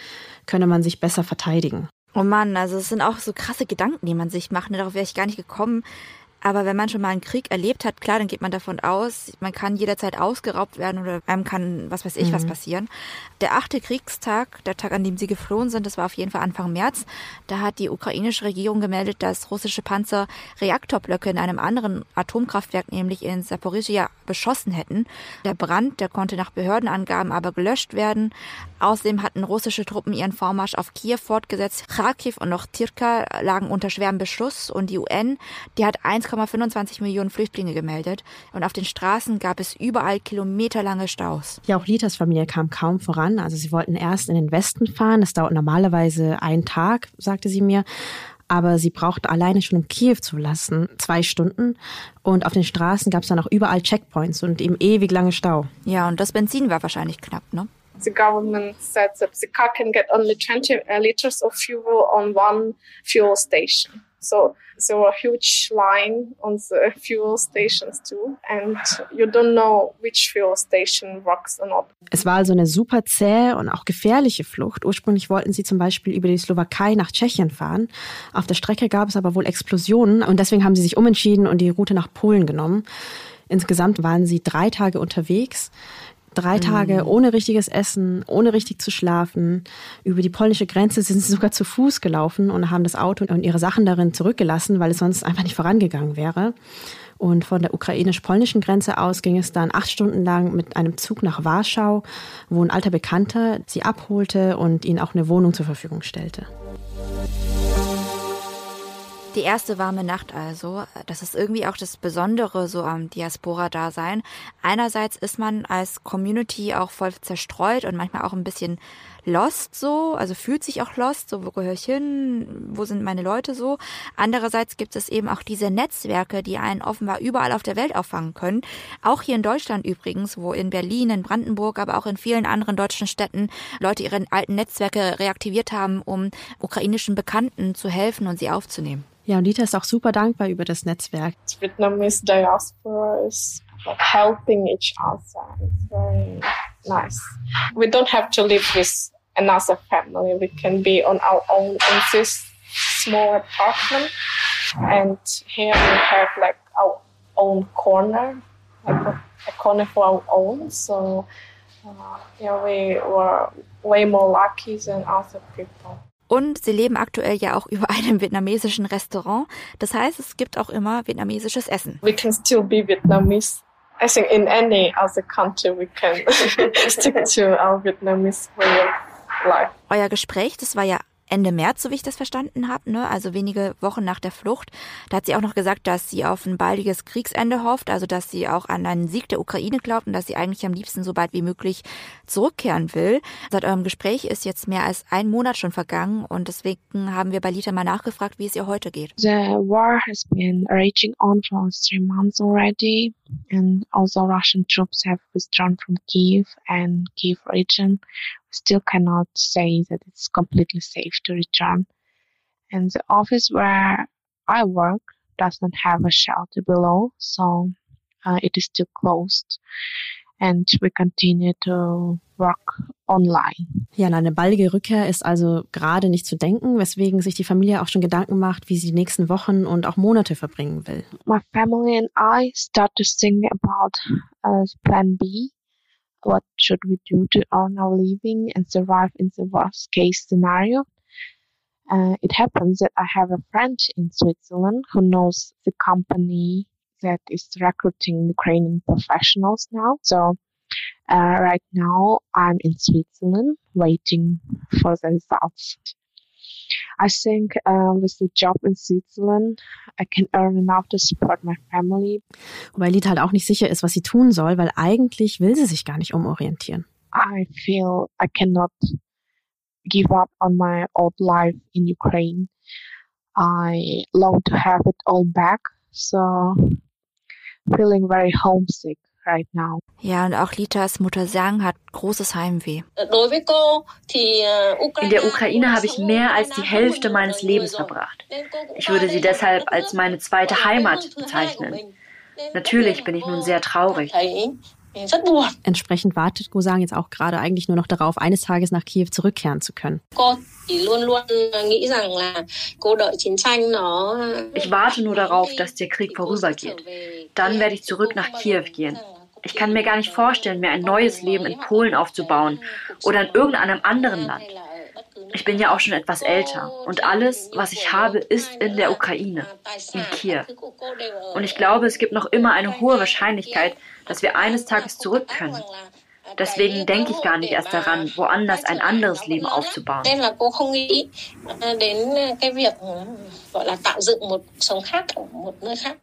könne 0.47 0.67
man 0.67 0.83
sich 0.83 1.01
besser 1.01 1.25
verteidigen. 1.25 1.89
Oh 2.15 2.25
Mann, 2.25 2.57
also 2.57 2.77
es 2.77 2.89
sind 2.89 3.01
auch 3.01 3.19
so 3.19 3.33
krasse 3.33 3.67
Gedanken, 3.67 4.05
die 4.07 4.15
man 4.15 4.29
sich 4.29 4.51
macht. 4.51 4.71
Ne, 4.71 4.77
darauf 4.77 4.95
wäre 4.95 5.05
ich 5.05 5.15
gar 5.15 5.27
nicht 5.27 5.37
gekommen. 5.39 5.83
Aber 6.43 6.65
wenn 6.65 6.77
man 6.77 6.89
schon 6.89 7.01
mal 7.01 7.09
einen 7.09 7.21
Krieg 7.21 7.51
erlebt 7.51 7.85
hat, 7.85 8.01
klar, 8.01 8.19
dann 8.19 8.27
geht 8.27 8.43
man 8.43 8.51
davon 8.51 8.81
aus, 8.81 9.33
man 9.41 9.53
kann 9.53 9.77
jederzeit 9.77 10.19
ausgeraubt 10.19 10.77
werden 10.77 11.01
oder 11.01 11.21
einem 11.27 11.45
kann, 11.45 11.91
was 11.91 12.05
weiß 12.05 12.17
ich, 12.17 12.29
mhm. 12.29 12.33
was 12.33 12.47
passieren. 12.47 12.89
Der 13.41 13.55
achte 13.55 13.81
Kriegstag, 13.81 14.63
der 14.65 14.77
Tag, 14.77 14.93
an 14.93 15.05
dem 15.05 15.17
sie 15.17 15.27
geflohen 15.27 15.71
sind, 15.71 15.87
das 15.87 15.97
war 15.97 16.07
auf 16.07 16.15
jeden 16.15 16.31
Fall 16.31 16.43
Anfang 16.43 16.73
März. 16.73 17.07
Da 17.47 17.61
hat 17.61 17.79
die 17.79 17.91
ukrainische 17.91 18.45
Regierung 18.45 18.81
gemeldet, 18.81 19.17
dass 19.21 19.51
russische 19.51 19.83
Panzer 19.83 20.27
Reaktorblöcke 20.61 21.31
in 21.31 21.39
einem 21.39 21.59
anderen 21.59 22.05
Atomkraftwerk, 22.15 22.91
nämlich 22.91 23.23
in 23.23 23.43
Saporizhia, 23.43 24.11
beschossen 24.27 24.73
hätten. 24.73 25.07
Der 25.45 25.55
Brand, 25.55 26.01
der 26.01 26.09
konnte 26.09 26.37
nach 26.37 26.51
Behördenangaben 26.51 27.33
aber 27.33 27.53
gelöscht 27.53 27.95
werden. 27.95 28.35
Außerdem 28.81 29.23
hatten 29.23 29.45
russische 29.45 29.85
Truppen 29.85 30.13
ihren 30.13 30.33
Vormarsch 30.33 30.75
auf 30.75 30.93
Kiew 30.95 31.19
fortgesetzt. 31.19 31.89
Kharkiv 31.89 32.37
und 32.39 32.49
noch 32.49 32.67
Tirka 32.67 33.27
lagen 33.43 33.69
unter 33.69 33.91
schwerem 33.91 34.19
Beschuss 34.19 34.71
und 34.71 34.91
die 34.91 34.99
UN, 34.99 35.39
die 35.79 35.87
hat 35.87 36.05
1,25 36.33 37.03
Millionen 37.03 37.31
Flüchtlinge 37.31 37.75
gemeldet 37.75 38.25
und 38.53 38.65
auf 38.65 38.73
den 38.73 38.85
Straßen 38.85 39.39
gab 39.39 39.61
es 39.61 39.77
überall 39.77 40.21
kilometerlange 40.21 41.09
Staus. 41.09 41.61
Ja, 41.67 41.77
auch 41.77 41.87
Litas 41.87 42.17
Familie 42.17 42.47
kam 42.47 42.71
kaum 42.71 43.01
voran. 43.01 43.39
Also 43.39 43.57
sie 43.57 43.73
wollten 43.73 43.95
erst 43.95 44.29
in 44.29 44.35
den 44.35 44.51
Westen 44.51 44.87
fahren. 44.87 45.21
Das 45.21 45.33
dauert 45.33 45.53
normalerweise 45.53 46.43
einen 46.43 46.65
Tag, 46.65 47.09
sagte 47.19 47.49
sie 47.49 47.61
mir. 47.61 47.85
Aber 48.49 48.79
sie 48.79 48.91
brauchten 48.91 49.29
alleine 49.29 49.63
schon 49.63 49.79
um 49.79 49.89
Kiew 49.89 50.17
zu 50.17 50.37
lassen 50.37 50.89
zwei 50.99 51.23
Stunden. 51.23 51.79
Und 52.23 52.45
auf 52.45 52.53
den 52.53 52.65
Straßen 52.65 53.11
gab 53.11 53.23
es 53.23 53.29
dann 53.29 53.39
auch 53.39 53.47
überall 53.51 53.81
Checkpoints 53.81 54.43
und 54.43 54.61
eben 54.61 54.77
ewig 54.79 55.11
lange 55.11 55.33
Stau. 55.33 55.67
Ja, 55.85 56.09
und 56.09 56.21
das 56.21 56.33
Benzin 56.33 56.69
war 56.69 56.83
wahrscheinlich 56.83 57.21
knapp, 57.21 57.45
ne? 57.53 57.67
The 58.01 58.11
government 58.11 58.77
said 58.81 59.11
that 59.21 59.31
the 59.37 59.47
car 59.47 59.71
can 59.73 59.93
get 59.93 60.07
only 60.13 60.37
20 60.37 60.81
liters 60.99 61.43
of 61.43 61.55
fuel 61.55 62.09
on 62.13 62.35
one 62.35 62.75
fuel 63.05 63.37
station. 63.37 64.03
So 64.23 64.55
there 64.79 64.99
were 64.99 65.13
huge 65.13 65.71
line 65.71 66.35
on 66.41 66.59
the 66.59 66.93
fuel 66.97 67.37
stations 67.37 68.01
too, 68.03 68.37
and 68.49 68.77
you 69.15 69.27
don't 69.27 69.53
know 69.53 69.95
which 70.01 70.31
fuel 70.33 70.57
station 70.57 71.25
works 71.25 71.59
or 71.61 71.67
not. 71.67 71.87
Es 72.11 72.25
war 72.25 72.37
also 72.37 72.53
eine 72.53 72.67
super 72.67 73.05
zähe 73.05 73.57
und 73.57 73.69
auch 73.69 73.85
gefährliche 73.85 74.45
Flucht. 74.45 74.85
Ursprünglich 74.85 75.29
wollten 75.29 75.53
sie 75.53 75.65
zum 75.65 75.79
Beispiel 75.79 76.15
über 76.15 76.29
die 76.29 76.39
Slowakei 76.39 76.95
nach 76.95 77.11
Tschechien 77.11 77.51
fahren. 77.51 77.89
Auf 78.33 78.47
der 78.47 78.55
Strecke 78.55 78.89
gab 78.89 79.09
es 79.09 79.17
aber 79.17 79.35
wohl 79.35 79.47
Explosionen 79.47 80.23
und 80.23 80.39
deswegen 80.39 80.65
haben 80.65 80.77
sie 80.77 80.83
sich 80.83 80.97
umentschieden 80.97 81.47
und 81.47 81.59
die 81.59 81.71
Route 81.71 81.95
nach 81.95 82.13
Polen 82.13 82.47
genommen. 82.47 82.85
Insgesamt 83.49 84.03
waren 84.03 84.25
sie 84.25 84.43
drei 84.43 84.71
Tage 84.71 84.99
unterwegs. 84.99 85.71
Drei 86.35 86.59
Tage 86.59 87.05
mm. 87.05 87.07
ohne 87.07 87.33
richtiges 87.33 87.69
Essen, 87.69 88.25
ohne 88.27 88.53
richtig 88.53 88.81
zu 88.81 88.91
schlafen. 88.91 89.65
Über 90.05 90.23
die 90.23 90.31
polnische 90.31 90.67
Grenze 90.67 91.03
sind 91.03 91.21
sie 91.21 91.33
sogar 91.33 91.51
zu 91.51 91.65
Fuß 91.65 92.01
gelaufen 92.01 92.51
und 92.51 92.71
haben 92.71 92.85
das 92.85 92.95
Auto 92.95 93.25
und 93.29 93.43
ihre 93.43 93.59
Sachen 93.59 93.85
darin 93.85 94.15
zurückgelassen, 94.15 94.81
weil 94.81 94.91
es 94.91 94.99
sonst 94.99 95.25
einfach 95.25 95.43
nicht 95.43 95.55
vorangegangen 95.55 96.17
wäre. 96.17 96.55
Und 97.19 97.45
von 97.45 97.63
der 97.63 97.73
ukrainisch-polnischen 97.73 98.61
Grenze 98.61 98.99
aus 98.99 99.23
ging 99.23 99.39
es 99.39 99.53
dann 99.53 99.71
acht 99.73 99.91
Stunden 99.91 100.25
lang 100.25 100.57
mit 100.57 100.77
einem 100.77 100.97
Zug 100.97 101.23
nach 101.23 101.45
Warschau, 101.45 102.03
wo 102.49 102.65
ein 102.65 102.71
alter 102.71 102.91
Bekannter 102.91 103.61
sie 103.67 103.83
abholte 103.83 104.57
und 104.57 104.85
ihnen 104.85 104.99
auch 104.99 105.15
eine 105.15 105.29
Wohnung 105.29 105.53
zur 105.53 105.67
Verfügung 105.67 106.03
stellte. 106.03 106.47
Die 109.35 109.41
erste 109.41 109.79
warme 109.79 110.05
Nacht 110.05 110.35
also. 110.35 110.85
Das 111.07 111.23
ist 111.23 111.35
irgendwie 111.35 111.67
auch 111.67 111.79
das 111.79 111.97
Besondere 111.97 112.69
so 112.69 112.83
am 112.83 113.09
Diaspora-Dasein. 113.09 114.23
Einerseits 114.61 115.17
ist 115.17 115.39
man 115.39 115.65
als 115.65 116.05
Community 116.05 116.75
auch 116.75 116.91
voll 116.91 117.15
zerstreut 117.19 117.87
und 117.87 117.97
manchmal 117.97 118.25
auch 118.25 118.35
ein 118.35 118.45
bisschen 118.45 118.79
lost 119.25 119.75
so, 119.75 120.15
also 120.15 120.35
fühlt 120.35 120.65
sich 120.65 120.83
auch 120.83 120.97
lost, 120.97 121.31
so 121.31 121.47
wo 121.47 121.51
gehöre 121.51 121.73
ich 121.73 121.85
hin, 121.85 122.47
wo 122.75 122.85
sind 122.85 123.03
meine 123.03 123.23
Leute 123.23 123.55
so. 123.55 123.79
Andererseits 124.17 124.77
gibt 124.77 124.97
es 124.97 125.09
eben 125.09 125.29
auch 125.29 125.43
diese 125.43 125.71
Netzwerke, 125.71 126.43
die 126.43 126.59
einen 126.59 126.83
offenbar 126.83 127.21
überall 127.21 127.53
auf 127.53 127.63
der 127.63 127.77
Welt 127.77 127.95
auffangen 127.95 128.35
können. 128.35 128.61
Auch 129.01 129.23
hier 129.23 129.37
in 129.37 129.43
Deutschland 129.43 129.87
übrigens, 129.87 130.37
wo 130.37 130.53
in 130.53 130.69
Berlin, 130.69 131.09
in 131.09 131.23
Brandenburg, 131.23 131.79
aber 131.79 131.97
auch 131.97 132.07
in 132.07 132.19
vielen 132.19 132.45
anderen 132.45 132.77
deutschen 132.77 133.07
Städten 133.07 133.49
Leute 133.81 134.03
ihre 134.03 134.25
alten 134.31 134.57
Netzwerke 134.57 135.19
reaktiviert 135.19 135.73
haben, 135.73 136.03
um 136.03 136.31
ukrainischen 136.59 137.15
Bekannten 137.15 137.75
zu 137.75 137.89
helfen 137.89 138.27
und 138.27 138.39
sie 138.39 138.51
aufzunehmen. 138.51 139.05
Ja, 139.25 139.39
und 139.39 139.45
Dieter 139.45 139.63
ist 139.63 139.75
auch 139.77 139.85
super 139.85 140.11
dankbar 140.11 140.49
über 140.49 140.65
das 140.65 140.85
Netzwerk. 140.85 141.35
Vietnamese 141.61 142.25
diaspora 142.25 143.25
is 143.27 143.63
helping 143.99 144.67
each 144.67 144.95
other. 144.99 145.57
It's 145.61 145.89
very 145.89 146.41
nice. 146.87 147.21
We 147.75 147.89
don't 147.89 148.13
have 148.13 148.31
to 148.31 148.43
live 148.43 148.65
with 148.75 149.13
another 149.37 149.79
family. 149.89 150.35
We 150.41 150.49
can 150.49 150.83
be 150.83 151.05
on 151.05 151.21
our 151.21 151.43
own 151.49 151.73
in 151.73 152.03
this 152.13 152.45
small 153.05 153.37
apartment. 153.37 154.11
And 154.77 155.19
here 155.47 155.73
we 155.73 155.97
have 156.11 156.29
like 156.41 156.57
our 156.81 157.01
own 157.37 157.67
corner, 157.75 158.43
like 158.87 159.07
a, 159.07 159.23
a 159.49 159.53
corner 159.59 159.87
for 159.87 160.05
our 160.05 160.25
own. 160.33 160.71
So 160.71 161.27
uh, 161.87 162.19
yeah, 162.41 162.63
we 162.65 162.95
were 162.95 163.53
way 163.83 164.05
more 164.05 164.31
lucky 164.31 164.79
than 164.79 165.05
other 165.07 165.41
people. 165.57 165.99
Und 166.33 166.65
sie 166.65 166.73
leben 166.73 166.97
aktuell 166.97 167.37
ja 167.37 167.57
auch 167.59 167.67
über 167.71 167.91
einem 167.91 168.23
vietnamesischen 168.23 168.87
Restaurant. 168.87 169.49
Das 169.79 169.93
heißt, 169.93 170.19
es 170.19 170.39
gibt 170.39 170.57
auch 170.57 170.71
immer 170.71 171.07
vietnamesisches 171.07 171.69
Essen. 171.69 171.99
We 172.01 172.15
can 172.15 172.33
still 172.33 172.63
be 172.63 172.89
Vietnamese. 172.89 173.61
I 174.03 174.07
think 174.07 174.31
in 174.31 174.49
any 174.49 174.95
other 174.99 175.23
country 175.23 175.71
we 175.79 175.87
can 175.89 176.17
stick 176.89 177.23
to 177.35 177.43
our 177.63 177.85
Vietnamese 177.85 178.49
way 178.57 178.65
of 178.65 179.47
life. 179.47 179.71
Euer 179.91 180.09
Gespräch, 180.09 180.57
das 180.57 180.75
war 180.75 180.85
ja 180.85 181.01
Ende 181.33 181.51
März, 181.51 181.81
so 181.83 181.91
wie 181.91 181.95
ich 181.95 182.03
das 182.03 182.17
verstanden 182.17 182.69
habe, 182.69 182.93
ne? 182.93 183.09
also 183.09 183.33
wenige 183.33 183.75
Wochen 183.81 184.05
nach 184.05 184.21
der 184.21 184.31
Flucht. 184.31 184.71
Da 185.09 185.17
hat 185.17 185.25
sie 185.25 185.35
auch 185.35 185.41
noch 185.41 185.55
gesagt, 185.55 185.87
dass 185.87 186.11
sie 186.11 186.27
auf 186.27 186.45
ein 186.45 186.59
baldiges 186.59 187.07
Kriegsende 187.07 187.65
hofft, 187.65 187.89
also 187.89 188.05
dass 188.05 188.31
sie 188.31 188.49
auch 188.49 188.67
an 188.67 188.85
einen 188.85 189.09
Sieg 189.09 189.29
der 189.31 189.41
Ukraine 189.41 189.79
glaubt 189.79 190.07
und 190.07 190.13
dass 190.13 190.27
sie 190.27 190.37
eigentlich 190.37 190.67
am 190.67 190.75
liebsten 190.75 191.05
so 191.05 191.15
bald 191.15 191.33
wie 191.33 191.41
möglich 191.41 191.85
zurückkehren 192.27 192.95
will. 192.95 193.23
Seit 193.51 193.65
eurem 193.65 193.83
Gespräch 193.83 194.27
ist 194.27 194.45
jetzt 194.45 194.69
mehr 194.69 194.85
als 194.85 195.07
ein 195.09 195.31
Monat 195.31 195.57
schon 195.57 195.73
vergangen 195.73 196.27
und 196.27 196.49
deswegen 196.49 197.15
haben 197.15 197.33
wir 197.33 197.41
bei 197.41 197.51
Lita 197.51 197.73
mal 197.73 197.83
nachgefragt, 197.83 198.39
wie 198.39 198.45
es 198.45 198.55
ihr 198.55 198.67
heute 198.67 198.91
geht. 198.91 199.15
The 199.17 199.29
war 199.29 200.01
has 200.07 200.25
been 200.29 200.67
raging 200.69 201.15
on 201.19 201.41
for 201.49 201.67
three 201.71 202.01
months 202.01 202.43
already 202.43 203.15
and 203.51 203.85
although 203.93 204.27
Russian 204.27 204.65
troops 204.69 205.03
have 205.05 205.21
withdrawn 205.35 205.77
from 205.77 205.97
Kiev 206.09 206.47
and 206.69 207.07
Kiev 207.17 207.39
region, 207.53 208.01
we 208.03 208.53
still 208.53 208.81
cannot 208.81 209.29
say 209.37 209.85
that 209.91 210.03
it's 210.07 210.29
completely 210.29 210.81
safe 210.81 211.15
to 211.25 211.35
return. 211.35 211.87
And 212.71 212.91
the 212.91 213.03
office 213.09 213.51
where 213.51 214.09
I 214.49 214.65
work 214.65 215.03
doesn't 215.39 215.75
have 215.83 216.05
a 216.05 216.11
shelter 216.11 216.63
below, 216.63 217.13
so 217.19 217.71
uh, 218.25 218.39
it 218.43 218.57
is 218.57 218.67
still 218.67 218.89
closed. 218.95 219.59
And 220.43 220.69
we 220.81 220.91
continue 220.91 221.53
to 221.61 222.19
work 222.37 222.83
online. 223.07 223.87
Ja, 223.95 224.09
eine 224.09 224.33
baldige 224.33 224.73
Rückkehr 224.73 225.09
ist 225.09 225.25
also 225.25 225.63
gerade 225.71 226.09
nicht 226.09 226.27
zu 226.27 226.37
denken, 226.37 226.79
weswegen 226.79 227.21
sich 227.21 227.37
die 227.37 227.45
Familie 227.45 227.81
auch 227.81 227.87
schon 227.87 228.03
Gedanken 228.03 228.41
macht, 228.41 228.69
wie 228.69 228.77
sie 228.77 228.89
die 228.89 228.95
nächsten 228.95 229.29
Wochen 229.29 229.67
und 229.67 229.87
auch 229.87 229.97
Monate 229.97 230.35
verbringen 230.35 230.89
will. 230.89 231.05
My 231.27 231.39
family 231.53 231.97
and 231.97 232.11
I 232.19 232.51
start 232.57 232.91
to 232.97 233.05
think 233.05 233.45
about 233.53 233.93
uh, 234.45 234.65
Plan 234.83 235.17
B 235.17 235.53
what 236.25 236.43
should 236.57 236.81
we 236.89 236.99
do 237.09 237.27
to 237.33 237.43
earn 237.53 237.79
our 237.79 237.97
living 237.97 238.51
and 238.55 238.71
survive 238.71 239.11
in 239.17 239.31
the 239.37 239.45
worst 239.45 239.91
case 239.93 240.25
scenario. 240.29 240.85
Uh, 241.91 242.17
it 242.23 242.33
happens 242.33 242.79
that 242.79 242.93
I 242.97 243.05
have 243.15 243.31
a 243.31 243.43
friend 243.51 243.79
in 243.97 244.11
Switzerland 244.13 244.85
who 244.93 245.03
knows 245.03 245.53
the 245.65 245.73
company 245.85 246.67
that 247.03 247.21
is 247.31 247.49
recruiting 247.61 248.29
Ukrainian 248.37 248.83
professionals 248.87 249.69
now. 249.73 249.99
So 250.03 250.35
Uh, 251.09 251.37
right 251.41 251.63
now, 251.73 252.21
I'm 252.35 252.57
in 252.61 252.79
Switzerland 252.79 253.59
waiting 253.75 254.41
for 254.81 254.97
the 255.03 255.09
results. 255.09 255.77
I 256.99 257.09
think 257.09 257.53
uh, 257.67 257.93
with 257.95 258.17
the 258.19 258.31
job 258.35 258.57
in 258.65 258.75
Switzerland, 258.75 259.61
I 259.99 260.05
can 260.05 260.27
earn 260.35 260.57
enough 260.57 260.89
to 260.89 260.99
support 260.99 261.45
my 261.45 261.55
family. 261.71 262.23
Weil 262.75 262.93
Lita 262.93 263.11
halt 263.11 263.19
auch 263.19 263.33
nicht 263.33 263.47
sicher 263.47 263.69
ist, 263.69 263.83
was 263.83 263.93
sie 263.93 264.01
tun 264.01 264.33
soll, 264.33 264.57
weil 264.57 264.71
eigentlich 264.77 265.41
will 265.41 265.55
sie 265.55 265.67
sich 265.67 265.85
gar 265.85 265.99
nicht 265.99 266.15
umorientieren. 266.15 266.87
I 267.15 267.47
feel 267.65 268.07
I 268.19 268.29
cannot 268.29 268.73
give 269.85 270.11
up 270.11 270.31
on 270.41 270.57
my 270.57 270.87
old 270.95 271.15
life 271.19 271.59
in 271.75 271.87
Ukraine. 271.87 272.49
I 273.37 274.05
long 274.15 274.41
to 274.45 274.57
have 274.57 274.81
it 274.87 274.97
all 275.05 275.25
back, 275.25 275.61
so 275.91 276.55
feeling 277.69 278.09
very 278.09 278.33
homesick 278.45 278.99
right 279.27 279.47
now. 279.53 279.79
Ja, 280.01 280.27
und 280.27 280.35
auch 280.35 280.53
Litas 280.53 281.01
Mutter 281.01 281.27
Sang 281.27 281.63
hat 281.63 281.77
großes 281.93 282.35
Heimweh. 282.35 282.83
In 285.01 285.11
der 285.11 285.25
Ukraine 285.25 285.73
habe 285.73 285.87
ich 285.87 285.99
mehr 285.99 286.35
als 286.35 286.51
die 286.51 286.63
Hälfte 286.63 287.11
meines 287.11 287.43
Lebens 287.43 287.77
verbracht. 287.77 288.25
Ich 288.77 288.89
würde 288.89 289.09
sie 289.09 289.21
deshalb 289.21 289.71
als 289.71 289.93
meine 289.93 290.19
zweite 290.19 290.65
Heimat 290.65 291.15
bezeichnen. 291.15 291.95
Natürlich 292.55 293.05
bin 293.05 293.15
ich 293.15 293.27
nun 293.27 293.43
sehr 293.43 293.61
traurig. 293.61 294.13
Entsprechend 295.63 296.17
wartet 296.17 296.51
Gosang 296.51 296.81
jetzt 296.81 296.95
auch 296.95 297.11
gerade 297.11 297.39
eigentlich 297.39 297.69
nur 297.69 297.77
noch 297.77 297.87
darauf, 297.87 298.19
eines 298.19 298.43
Tages 298.43 298.71
nach 298.71 298.85
Kiew 298.85 299.07
zurückkehren 299.11 299.61
zu 299.61 299.73
können. 299.73 300.01
Ich 304.55 304.71
warte 304.71 305.03
nur 305.03 305.15
darauf, 305.15 305.55
dass 305.57 305.75
der 305.75 305.89
Krieg 305.89 306.17
vorübergeht. 306.17 306.85
Dann 307.35 307.59
werde 307.59 307.75
ich 307.75 307.85
zurück 307.85 308.15
nach 308.15 308.33
Kiew 308.41 308.65
gehen. 308.73 308.99
Ich 309.45 309.55
kann 309.55 309.73
mir 309.73 309.83
gar 309.83 309.97
nicht 309.97 310.13
vorstellen, 310.13 310.61
mir 310.61 310.71
ein 310.71 310.83
neues 310.83 311.23
Leben 311.23 311.47
in 311.47 311.59
Polen 311.59 311.95
aufzubauen 311.95 312.61
oder 313.03 313.23
in 313.23 313.35
irgendeinem 313.35 313.81
anderen 313.83 314.27
Land. 314.27 314.45
Ich 315.35 315.45
bin 315.45 315.59
ja 315.59 315.75
auch 315.75 315.81
schon 315.81 315.95
etwas 315.95 316.23
älter 316.23 316.71
und 316.87 317.05
alles, 317.05 317.51
was 317.55 317.73
ich 317.73 317.93
habe, 317.93 318.19
ist 318.19 318.55
in 318.57 318.77
der 318.77 318.93
Ukraine, 318.93 319.47
in 319.93 320.03
Kiew. 320.13 320.45
Und 321.35 321.45
ich 321.45 321.57
glaube, 321.57 321.87
es 321.87 321.99
gibt 321.99 322.13
noch 322.13 322.27
immer 322.27 322.53
eine 322.53 322.81
hohe 322.81 322.99
Wahrscheinlichkeit, 322.99 323.75
dass 324.07 324.23
wir 324.23 324.37
eines 324.37 324.65
Tages 324.65 324.99
zurück 324.99 325.29
können. 325.29 325.63
Deswegen 326.39 326.87
denke 326.87 327.13
ich 327.13 327.21
gar 327.23 327.37
nicht 327.37 327.53
erst 327.53 327.73
daran, 327.73 328.11
woanders 328.17 328.65
ein 328.65 328.81
anderes 328.81 329.27
Leben 329.27 329.47
aufzubauen. 329.47 330.03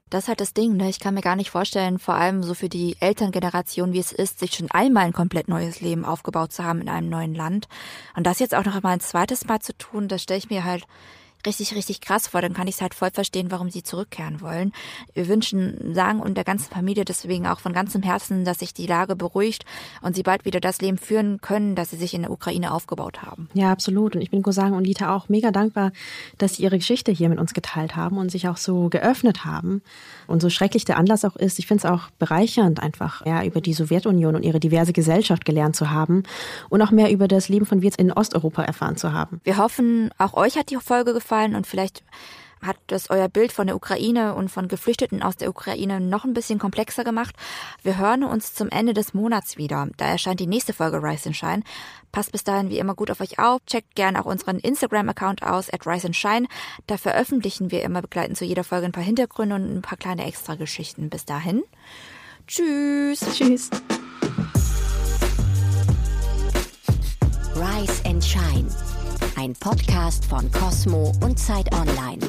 Das 0.10 0.24
ist 0.24 0.28
halt 0.28 0.42
das 0.42 0.54
Ding, 0.54 0.76
ne? 0.76 0.90
Ich 0.90 1.00
kann 1.00 1.14
mir 1.14 1.22
gar 1.22 1.36
nicht 1.36 1.50
vorstellen, 1.50 2.00
vor 2.00 2.16
allem 2.16 2.44
so 2.44 2.54
für 2.54 2.70
die 2.70 2.98
Elterngeneration, 3.00 3.94
wie 3.94 4.00
es 4.00 4.12
ist, 4.12 4.40
sich 4.40 4.54
schon 4.54 4.70
einmal 4.72 5.06
ein 5.06 5.14
komplett 5.14 5.48
neues 5.48 5.82
Leben 5.82 6.06
aufgebaut 6.06 6.52
zu 6.52 6.64
haben 6.64 6.82
in 6.82 6.90
einem 6.90 7.10
neuen 7.10 7.34
Land. 7.34 7.68
Und 8.16 8.28
das 8.28 8.40
jetzt 8.40 8.54
auch 8.54 8.66
noch 8.66 8.76
einmal 8.76 8.94
ein 8.94 9.00
zweites 9.00 9.46
Mal 9.46 9.60
zu 9.62 9.76
tun, 9.78 10.08
das 10.10 10.22
stelle 10.22 10.40
ich 10.40 10.50
mir 10.50 10.64
halt 10.64 10.86
richtig, 11.46 11.76
richtig 11.76 12.02
krass 12.02 12.28
vor. 12.28 12.42
Dann 12.42 12.54
kann 12.54 12.68
ich 12.68 12.76
es 12.76 12.82
halt 12.82 12.94
voll 12.94 13.12
verstehen, 13.12 13.52
warum 13.52 13.70
sie 13.70 13.84
zurückkehren 13.84 14.42
wollen. 14.42 14.74
Wir 15.14 15.28
wünschen 15.28 15.94
Sagen 15.94 16.20
und 16.20 16.36
der 16.36 16.44
ganzen 16.44 16.72
Familie 16.72 17.06
deswegen 17.06 17.48
auch 17.48 17.60
von 17.60 17.74
ganzem 17.74 18.04
Herzen, 18.04 18.46
dass 18.46 18.60
sich 18.60 18.74
die 18.74 18.88
Lage 18.88 19.16
beruhigt 19.16 19.66
und 20.02 20.16
sie 20.16 20.24
bald 20.24 20.46
wieder 20.46 20.60
das 20.60 20.82
Leben 20.82 20.98
führen 20.98 21.40
können, 21.42 21.76
das 21.76 21.92
sie 21.92 21.98
sich 21.98 22.14
in 22.14 22.24
der 22.24 22.32
Ukraine 22.32 22.74
aufgebaut 22.74 23.22
haben. 23.22 23.50
Ja, 23.54 23.72
absolut. 23.72 24.16
Und 24.16 24.22
ich 24.22 24.32
bin 24.32 24.42
Gosang 24.42 24.74
und 24.74 24.86
Lita 24.86 25.16
auch 25.16 25.30
mega 25.30 25.52
dankbar, 25.52 25.92
dass 26.38 26.56
sie 26.56 26.64
ihre 26.64 26.78
Geschichte 26.78 27.12
hier 27.12 27.30
mit 27.30 27.40
uns 27.40 27.54
geteilt 27.54 27.96
haben 27.96 28.18
und 28.18 28.30
sich 28.30 28.48
auch 28.48 28.58
so 28.58 28.90
geöffnet 28.90 29.46
haben. 29.46 29.82
Und 30.28 30.42
so 30.42 30.50
schrecklich 30.50 30.86
der 30.86 30.98
Anlass 30.98 31.26
auch 31.26 31.36
ist, 31.36 31.60
ich 31.60 31.68
finde 31.68 31.86
es 31.86 31.92
auch 31.92 32.10
bereichernd, 32.20 32.82
einfach 32.82 33.26
ja, 33.26 33.44
über 33.44 33.62
die 33.62 33.74
Sowjetunion 33.74 34.36
und 34.36 34.44
ihre 34.44 34.60
diverse 34.60 34.94
Gesellschaft 34.94 35.46
gelernt 35.46 35.76
zu 35.76 35.90
haben 35.90 36.24
und 36.70 36.82
auch 36.82 36.92
mehr 36.92 37.12
über 37.12 37.28
das 37.28 37.50
Leben 37.50 37.66
von 37.66 37.82
Wirts 37.82 37.96
in 37.96 38.12
Osteuropa 38.12 38.64
erfahren 38.64 38.98
zu 38.98 39.14
haben. 39.14 39.42
Wir 39.44 39.58
hoffen, 39.58 40.12
auch 40.18 40.34
euch 40.34 40.58
hat 40.58 40.70
die 40.70 40.78
Folge 40.80 41.14
gefallen 41.14 41.29
aufgefallen 41.30 41.56
und 41.56 41.68
vielleicht 41.68 42.04
hat 42.62 42.76
das 42.88 43.10
euer 43.10 43.30
Bild 43.30 43.54
von 43.54 43.68
der 43.68 43.76
Ukraine 43.78 44.36
und 44.36 44.50
von 44.50 44.68
Geflüchteten 44.68 45.24
aus 45.24 45.38
der 45.38 45.50
Ukraine 45.50 46.02
noch 46.02 46.26
ein 46.26 46.34
bisschen 46.34 46.60
komplexer 46.60 47.06
gemacht. 47.06 47.34
Wir 47.84 47.98
hören 47.98 48.26
uns 48.26 48.54
zum 48.54 48.68
Ende 48.68 48.94
des 48.94 49.14
Monats 49.14 49.56
wieder. 49.56 49.88
Da 49.96 50.08
erscheint 50.08 50.42
die 50.42 50.48
nächste 50.48 50.74
Folge 50.74 50.98
Rise 51.02 51.30
and 51.30 51.38
Shine. 51.38 51.64
Passt 52.12 52.34
bis 52.34 52.44
dahin 52.44 52.70
wie 52.70 52.78
immer 52.78 52.96
gut 52.96 53.12
auf 53.12 53.22
euch 53.22 53.40
auf. 53.40 53.62
Checkt 53.66 53.96
gerne 53.96 54.20
auch 54.20 54.26
unseren 54.26 54.60
Instagram-Account 54.60 55.42
aus, 55.42 55.72
at 55.72 55.88
Rise 55.88 56.08
and 56.08 56.16
Shine. 56.18 56.48
Da 56.86 56.98
veröffentlichen 56.98 57.72
wir 57.72 57.82
immer 57.84 58.02
begleitend 58.02 58.38
zu 58.38 58.44
jeder 58.44 58.66
Folge 58.66 58.88
ein 58.88 58.92
paar 58.92 59.04
Hintergründe 59.04 59.56
und 59.56 59.78
ein 59.78 59.82
paar 59.82 59.98
kleine 59.98 60.26
Extra-Geschichten. 60.26 61.10
Bis 61.10 61.24
dahin. 61.24 61.64
Tschüss. 62.46 63.22
Tschüss. 63.38 63.70
Rise 67.56 68.06
and 68.06 68.22
Shine 68.22 68.89
ein 69.40 69.54
Podcast 69.54 70.26
von 70.26 70.52
Cosmo 70.52 71.14
und 71.22 71.40
Zeit 71.40 71.74
Online. 71.74 72.20